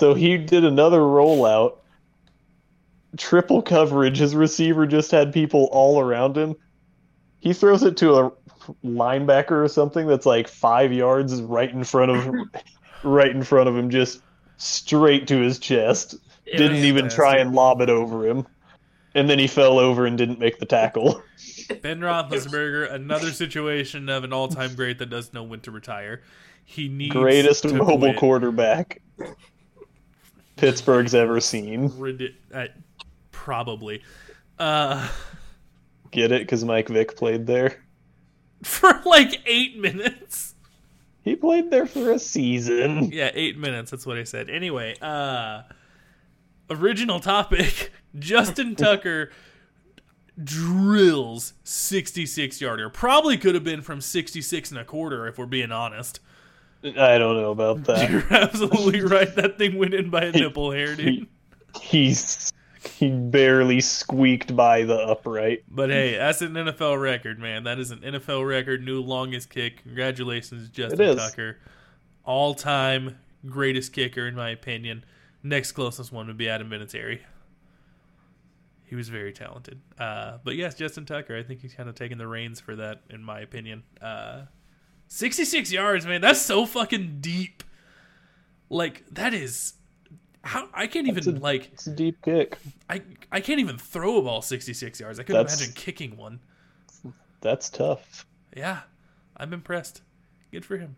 [0.00, 1.78] So he did another rollout.
[3.16, 4.18] Triple coverage.
[4.18, 6.54] His receiver just had people all around him.
[7.40, 8.32] He throws it to a
[8.84, 12.34] linebacker or something that's like five yards right in front of
[13.04, 14.22] right in front of him, just
[14.56, 16.14] straight to his chest.
[16.46, 18.46] It Didn't was- even try and lob it over him.
[19.14, 21.22] And then he fell over and didn't make the tackle.
[21.82, 26.22] Ben Roethlisberger, another situation of an all-time great that doesn't know when to retire.
[26.64, 28.16] He needs Greatest to mobile quit.
[28.18, 29.00] quarterback.
[30.56, 31.90] Pittsburgh's ever seen.
[31.98, 32.66] Ridi- uh,
[33.32, 34.02] probably.
[34.58, 35.08] Uh,
[36.10, 36.42] Get it?
[36.42, 37.82] Because Mike Vick played there.
[38.62, 40.54] for like eight minutes.
[41.22, 43.12] He played there for a season.
[43.12, 43.90] Yeah, eight minutes.
[43.90, 44.48] That's what I said.
[44.48, 45.62] Anyway, uh,
[46.70, 49.30] original topic: Justin Tucker
[50.42, 52.88] drills sixty-six yarder.
[52.88, 56.20] Probably could have been from sixty-six and a quarter if we're being honest.
[56.82, 58.10] I don't know about that.
[58.10, 59.34] You're absolutely right.
[59.34, 61.26] That thing went in by a nipple hair, dude.
[61.82, 62.57] He's he
[63.00, 65.64] barely squeaked by the upright.
[65.68, 67.64] But hey, that's an NFL record, man.
[67.64, 69.82] That is an NFL record, new longest kick.
[69.82, 71.16] Congratulations, Justin.
[71.16, 71.58] Tucker.
[72.24, 73.16] All time
[73.46, 75.04] greatest kicker, in my opinion.
[75.42, 77.20] Next closest one would be Adam Vinatieri.
[78.84, 79.80] He was very talented.
[79.98, 83.02] Uh, but yes, Justin Tucker, I think he's kind of taking the reins for that,
[83.10, 83.82] in my opinion.
[84.00, 84.42] Uh,
[85.08, 86.20] 66 yards, man.
[86.20, 87.62] That's so fucking deep.
[88.70, 89.74] Like, that is.
[90.44, 91.70] How I can't even, a- like.
[91.72, 92.58] It's a deep kick.
[92.88, 95.18] I I can't even throw a ball 66 yards.
[95.18, 96.40] I couldn't That's- imagine kicking one.
[97.40, 98.26] That's tough.
[98.56, 98.80] Yeah,
[99.36, 100.02] I'm impressed.
[100.50, 100.96] Good for him.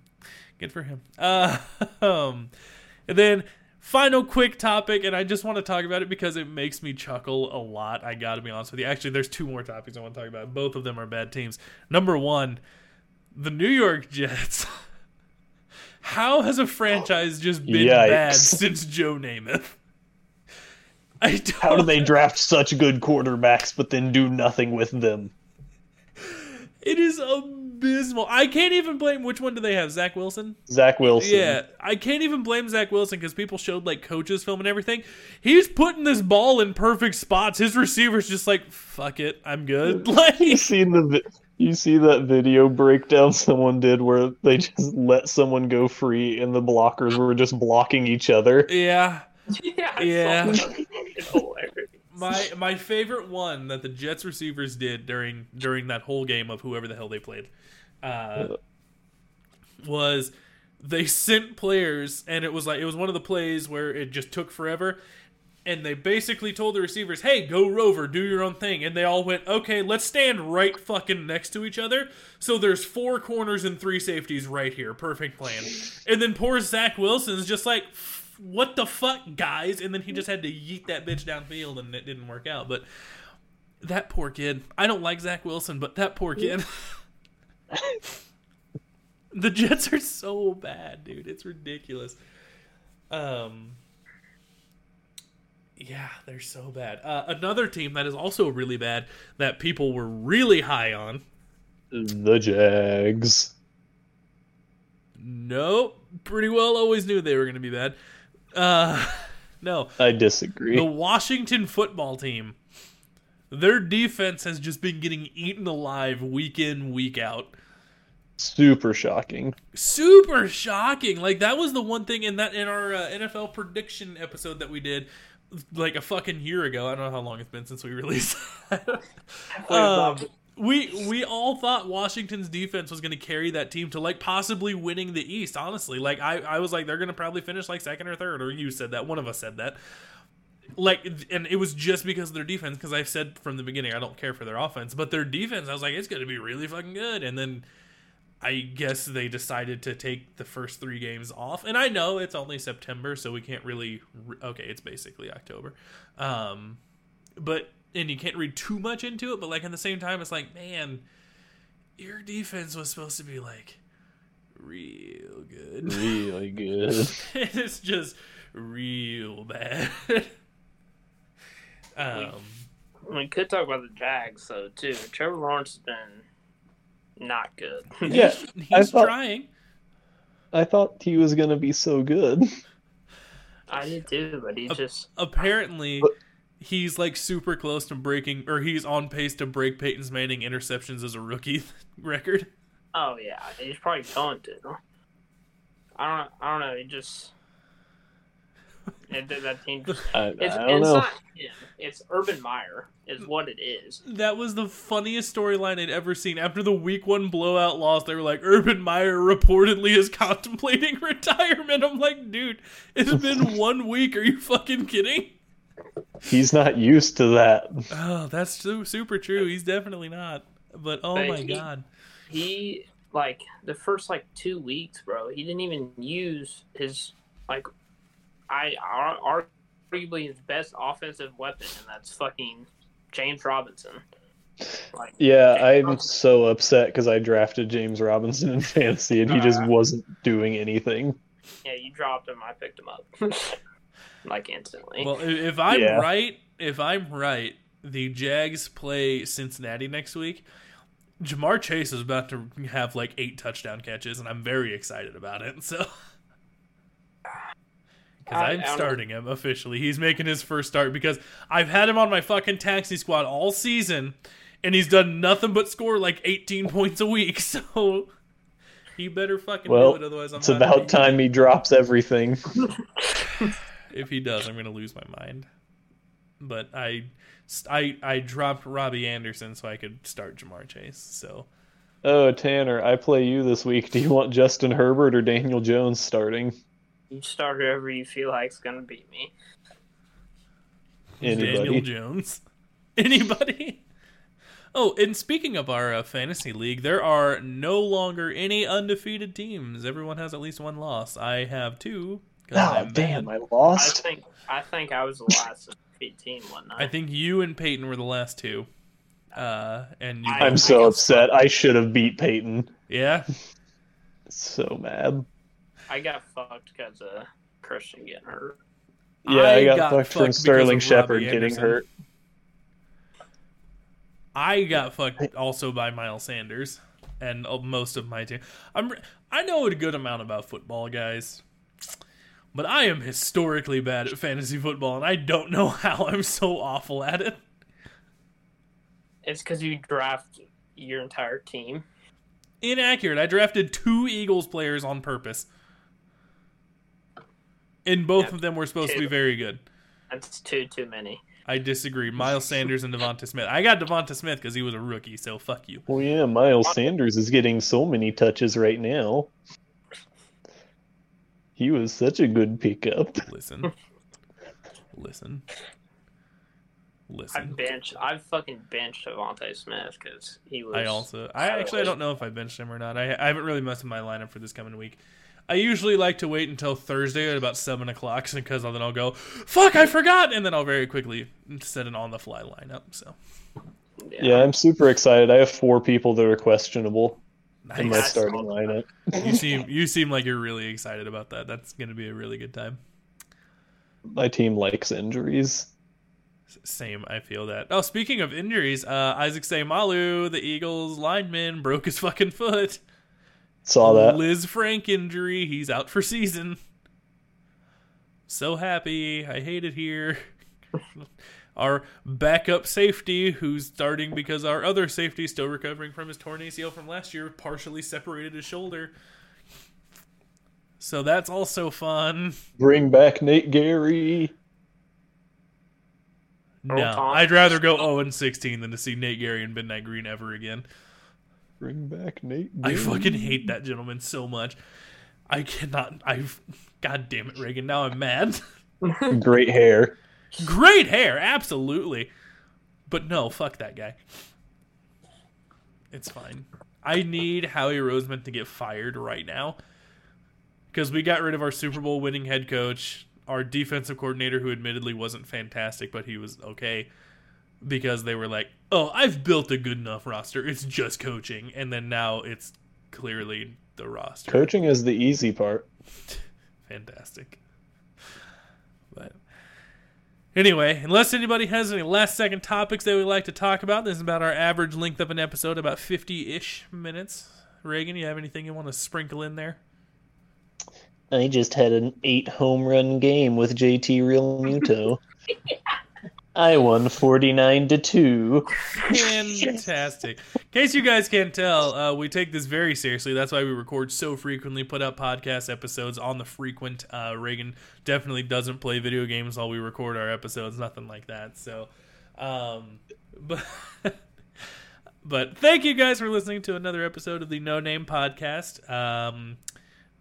[0.59, 1.03] Good for him.
[1.19, 1.59] Uh,
[2.03, 2.51] um,
[3.09, 3.45] and then
[3.79, 6.93] final quick topic, and I just want to talk about it because it makes me
[6.95, 8.05] chuckle a lot.
[8.05, 8.87] I got to be honest with you.
[8.87, 10.55] Actually, there's two more topics I want to talk about.
[10.55, 11.59] Both of them are bad teams.
[11.91, 12.59] Number one,
[13.35, 14.67] the New York Jets.
[16.01, 19.65] How has a franchise just been bad since Joe Namath?
[21.23, 25.31] I don't, How do they draft such good quarterbacks but then do nothing with them?
[26.81, 28.27] It is abysmal.
[28.31, 29.91] I can't even blame which one do they have?
[29.91, 30.57] Zach Wilson?
[30.69, 31.35] Zach Wilson.
[31.35, 35.03] Yeah, I can't even blame Zach Wilson because people showed like coaches film and everything.
[35.43, 37.59] He's putting this ball in perfect spots.
[37.59, 40.09] His receivers just like fuck it, I'm good.
[40.21, 41.21] Like You seen the
[41.61, 46.55] you see that video breakdown someone did where they just let someone go free and
[46.55, 48.67] the blockers were just blocking each other.
[48.69, 49.21] yeah.
[49.63, 50.53] yeah, Yeah.
[50.53, 50.87] saw that.
[51.17, 51.89] It's hilarious.
[52.15, 56.61] My my favorite one that the Jets receivers did during during that whole game of
[56.61, 57.49] whoever the hell they played
[58.03, 58.57] uh,
[59.87, 60.33] was
[60.83, 64.11] they sent players and it was like it was one of the plays where it
[64.13, 64.99] just took forever
[65.67, 69.05] and they basically told the receivers, "Hey, go Rover, do your own thing." And they
[69.05, 72.09] all went, "Okay, let's stand right fucking next to each other."
[72.39, 74.95] So there's four corners and three safeties right here.
[74.95, 75.63] Perfect plan.
[76.07, 77.85] And then poor Zach Wilson's just like,
[78.39, 81.95] "What the fuck, guys?" And then he just had to yeet that bitch downfield, and
[81.95, 82.69] it didn't work out.
[82.69, 82.85] But
[83.83, 84.63] that poor kid.
[84.79, 86.65] I don't like Zach Wilson, but that poor kid.
[89.33, 91.27] the Jets are so bad, dude.
[91.27, 92.17] It's ridiculous.
[93.11, 93.73] Um.
[95.81, 97.01] Yeah, they're so bad.
[97.03, 99.07] Uh, another team that is also really bad
[99.39, 101.23] that people were really high on.
[101.91, 103.55] The Jags.
[105.19, 107.95] Nope, pretty well always knew they were going to be bad.
[108.55, 109.07] Uh,
[109.63, 110.77] no, I disagree.
[110.77, 112.57] the Washington football team.
[113.49, 117.49] Their defense has just been getting eaten alive week in, week out.
[118.37, 119.55] Super shocking.
[119.75, 121.21] super shocking.
[121.21, 124.71] Like that was the one thing in that in our uh, NFL prediction episode that
[124.71, 125.09] we did
[125.75, 126.87] like a fucking year ago.
[126.89, 128.37] I don't know how long it's been since we released.
[129.69, 130.19] um,
[130.57, 134.75] we we all thought Washington's defense was going to carry that team to like possibly
[134.75, 135.57] winning the East.
[135.57, 138.43] Honestly, like I I was like they're going to probably finish like second or third.
[138.43, 139.77] Or you said that one of us said that.
[140.77, 142.77] Like and it was just because of their defense.
[142.77, 145.69] Because I've said from the beginning I don't care for their offense, but their defense
[145.69, 147.23] I was like it's going to be really fucking good.
[147.23, 147.65] And then
[148.43, 152.35] I guess they decided to take the first three games off, and I know it's
[152.35, 154.01] only September, so we can't really.
[154.27, 155.75] Re- okay, it's basically October,
[156.17, 156.79] um,
[157.37, 159.41] but and you can't read too much into it.
[159.41, 161.01] But like at the same time, it's like, man,
[161.99, 163.79] your defense was supposed to be like
[164.59, 165.93] real good.
[165.93, 167.09] Really good.
[167.35, 168.17] it's just
[168.55, 169.91] real bad.
[171.97, 172.33] um,
[173.13, 174.95] We could talk about the Jags though too.
[175.13, 176.23] Trevor Lawrence has been
[177.21, 177.85] not good.
[178.01, 178.35] Yeah,
[178.73, 179.49] I he's thought- trying.
[180.53, 182.43] I thought he was gonna be so good.
[183.69, 186.11] I did too, but he just apparently But-
[186.59, 191.05] he's like super close to breaking or he's on pace to break Peyton's Manning interceptions
[191.05, 191.63] as a rookie
[192.03, 192.47] record.
[192.95, 194.53] oh yeah, he's probably going to.
[195.97, 196.77] I don't I don't know.
[196.77, 197.31] He just
[199.11, 199.85] it, that- that team.
[199.85, 200.95] Just, I, it's I don't it's know.
[200.95, 201.51] not him.
[201.79, 204.03] It's Urban Meyer is what it is.
[204.07, 206.37] That was the funniest storyline I'd ever seen.
[206.39, 211.83] After the week one blowout loss, they were like, Urban Meyer reportedly is contemplating retirement.
[211.83, 212.61] I'm like, dude,
[212.95, 214.15] it's been one week.
[214.17, 215.31] Are you fucking kidding?
[216.23, 217.69] He's not used to that.
[217.93, 219.47] Oh, that's su- super true.
[219.47, 220.45] He's definitely not.
[220.77, 221.85] But oh But my he- god.
[222.29, 222.85] He
[223.15, 225.31] like the first like two weeks, bro.
[225.31, 227.15] He didn't even use his
[227.49, 227.67] like
[228.51, 229.47] I ar-
[229.93, 232.67] arguably his best offensive weapon, and that's fucking
[233.13, 233.93] James Robinson.
[234.93, 236.09] Like, Yeah, James I'm Robinson.
[236.11, 239.67] so upset because I drafted James Robinson in fantasy and he just Uh.
[239.67, 241.19] wasn't doing anything.
[241.65, 242.41] Yeah, you dropped him.
[242.45, 243.07] I picked him up,
[244.25, 245.05] like instantly.
[245.05, 245.97] Well, if I'm Yeah.
[245.97, 250.45] right, if I'm right, the Jags play Cincinnati next week.
[251.23, 255.41] Ja'Marr Chase is about to have like eight touchdown catches, and I'm very excited about
[255.43, 255.63] it.
[255.63, 255.87] So,
[258.31, 261.19] because I- I'm I don't- starting him officially, he's making his first start because
[261.51, 264.15] I've had him on my fucking taxi squad all season,
[264.65, 267.41] and he's done nothing but score like 18 points a week.
[267.51, 268.09] So,
[268.97, 271.73] he better fucking Well, do it, otherwise I'm It's not about gonna- time he drops
[271.73, 272.37] everything.
[273.93, 275.47] If he does, I'm gonna lose my mind.
[276.41, 277.05] But I,
[277.69, 280.97] I, I dropped Robby Anderson so I could start Ja'Marr Chase.
[280.97, 281.47] So
[282.05, 283.91] Oh, Tanner, I play you this week.
[283.91, 286.55] Do you want Justin Herbert or Daniel Jones starting?
[287.11, 289.33] You start whoever you feel like's gonna beat me.
[291.21, 291.81] Daniel Anybody?
[291.83, 292.41] Jones,
[292.97, 293.83] anybody?
[294.75, 299.85] Oh, and speaking of our uh, fantasy league, there are no longer any undefeated teams.
[299.85, 301.17] Everyone has at least one loss.
[301.17, 302.21] I have two.
[302.53, 303.29] Oh, damn, bad.
[303.29, 304.03] I I lost.
[304.03, 306.81] think I think I was the last defeat team one night.
[306.81, 308.67] I think you and Peyton were the last two.
[309.35, 311.33] Uh, and you I- I'm so upset.
[311.35, 312.71] I should have beat Peyton.
[312.89, 313.25] yeah.
[314.33, 315.25] So mad.
[315.91, 317.25] I got fucked because of
[317.63, 318.59] Christian getting hurt.
[319.29, 321.87] Yeah, I I, got, got fucked fucked from Sterling Shepard getting hurt.
[324.35, 326.81] I got fucked also by Miles Sanders
[327.21, 328.41] and uh, most of my team.
[328.75, 328.93] I'm
[329.31, 331.43] I know a good amount about football, guys,
[332.55, 336.59] but I am historically bad at fantasy football, and I don't know how I'm so
[336.59, 337.37] awful at it.
[339.23, 340.41] It's because you draft
[340.77, 341.85] your entire team.
[342.63, 343.19] Inaccurate.
[343.19, 345.47] I drafted two Eagles players on purpose,
[347.87, 349.59] and both Yeah, of them were supposed to be very good.
[350.11, 351.21] That's too too many.
[351.47, 352.11] I disagree.
[352.11, 353.49] Miles Sanders and DeVonta Smith.
[353.51, 355.83] I got DeVonta Smith because he was a rookie, so fuck you.
[355.89, 359.29] Well, yeah, Miles Sanders is getting so many touches right now.
[361.55, 363.17] He was such a good pickup.
[363.31, 363.73] Listen,
[364.97, 365.43] listen,
[367.09, 367.43] listen.
[367.43, 367.55] I listen.
[367.55, 367.95] benched.
[368.01, 370.77] I fucking benched DeVonta Smith because he was.
[370.77, 372.97] I also, I actually, I don't know if I benched him or not.
[372.97, 374.99] I, I haven't really messed with my lineup for this coming week.
[375.51, 379.11] I usually like to wait until Thursday at about seven o'clock because then I'll go,
[379.11, 381.29] "Fuck, I forgot," and then I'll very quickly
[381.61, 382.83] set an on-the-fly lineup.
[382.93, 383.15] So
[384.11, 385.29] Yeah, I'm super excited.
[385.29, 387.19] I have four people that are questionable
[387.77, 388.85] in my starting lineup.
[389.25, 391.49] you seem, you seem like you're really excited about that.
[391.49, 392.79] That's gonna be a really good time.
[394.05, 395.67] My team likes injuries.
[396.65, 397.67] Same, I feel that.
[397.71, 402.79] Oh, speaking of injuries, uh, Isaac Seumalo, the Eagles lineman, broke his fucking foot.
[403.71, 404.17] Saw that.
[404.17, 405.47] Lisfranc injury.
[405.47, 406.57] He's out for season.
[408.27, 409.25] So happy.
[409.25, 410.19] I hate it here.
[411.57, 416.73] our backup safety, who's starting because our other safety, still recovering from his torn ACL
[416.73, 418.91] from last year, partially separated his shoulder.
[420.81, 422.35] So that's also fun.
[422.59, 424.33] Bring back Nate Gerry.
[426.65, 430.07] No, I'd rather go 0 and 16 than to see Nate Gerry and Midnight Green
[430.07, 430.67] ever again.
[431.61, 434.57] Bring back Nate I fucking hate that gentleman so much.
[435.29, 436.03] I cannot.
[436.07, 436.25] I.
[436.81, 437.67] God damn it, Reagan.
[437.67, 438.41] Now I'm mad.
[439.21, 439.99] Great hair.
[440.47, 442.11] Great hair, absolutely.
[442.89, 443.95] But no, fuck that guy.
[445.93, 446.47] It's fine.
[446.83, 449.59] I need Howie Roseman to get fired right now.
[450.73, 454.51] Because we got rid of our Super Bowl winning head coach, our defensive coordinator, who
[454.51, 456.89] admittedly wasn't fantastic, but he was okay.
[457.67, 460.47] Because they were like, oh, I've built a good enough roster.
[460.47, 461.53] It's just coaching.
[461.55, 462.53] And then now it's
[462.91, 464.31] clearly the roster.
[464.31, 465.69] Coaching is the easy part.
[466.69, 467.39] Fantastic.
[468.95, 469.13] But
[470.35, 473.97] anyway, unless anybody has any last second topics they would like to talk about, this
[473.97, 477.29] is about our average length of an episode, about 50 ish minutes.
[477.63, 479.59] Reagan, you have anything you want to sprinkle in there?
[481.13, 484.99] I just had an eight home run game with JT Realmuto.
[486.35, 488.47] I won forty nine to two.
[488.93, 490.19] Fantastic.
[490.35, 493.13] In case you guys can't tell, uh, we take this very seriously.
[493.13, 496.85] That's why we record so frequently, put out podcast episodes on the frequent.
[496.91, 501.37] Uh, Reagan definitely doesn't play video games while we record our episodes, nothing like that.
[501.37, 501.69] So,
[502.17, 502.79] um,
[503.21, 503.45] but.
[505.03, 508.69] But thank you guys for listening to another episode of the No Name Podcast.
[508.71, 509.39] Um,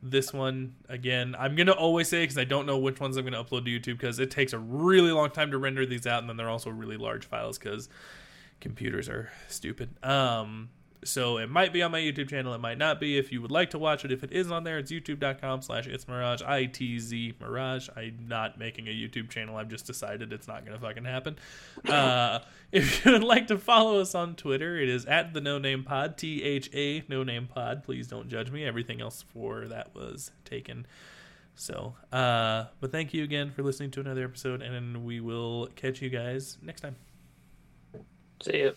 [0.02, 3.44] this one again, I'm gonna always say because I don't know which ones I'm gonna
[3.44, 6.30] upload to YouTube because it takes a really long time to render these out, and
[6.30, 7.90] then they're also really large files because
[8.60, 9.90] computers are stupid.
[10.04, 10.70] Um,
[11.04, 13.18] so it might be on my YouTube channel, it might not be.
[13.18, 15.88] If you would like to watch it, if it is on there, it's youtube.com slash
[15.88, 17.90] it's Mirage, I T Z Mirage.
[17.96, 21.38] I'm not making a YouTube channel, I've just decided it's not going to fucking happen.
[21.90, 22.40] Uh,
[22.72, 25.84] if you would like to follow us on Twitter, it is at the No Name
[25.84, 27.84] Pod, T H A No Name Pod.
[27.84, 28.66] Please don't judge me.
[28.66, 30.86] Everything else for that was taken.
[31.56, 36.02] So, uh, but thank you again for listening to another episode, and we will catch
[36.02, 36.96] you guys next time.
[38.42, 38.76] See you.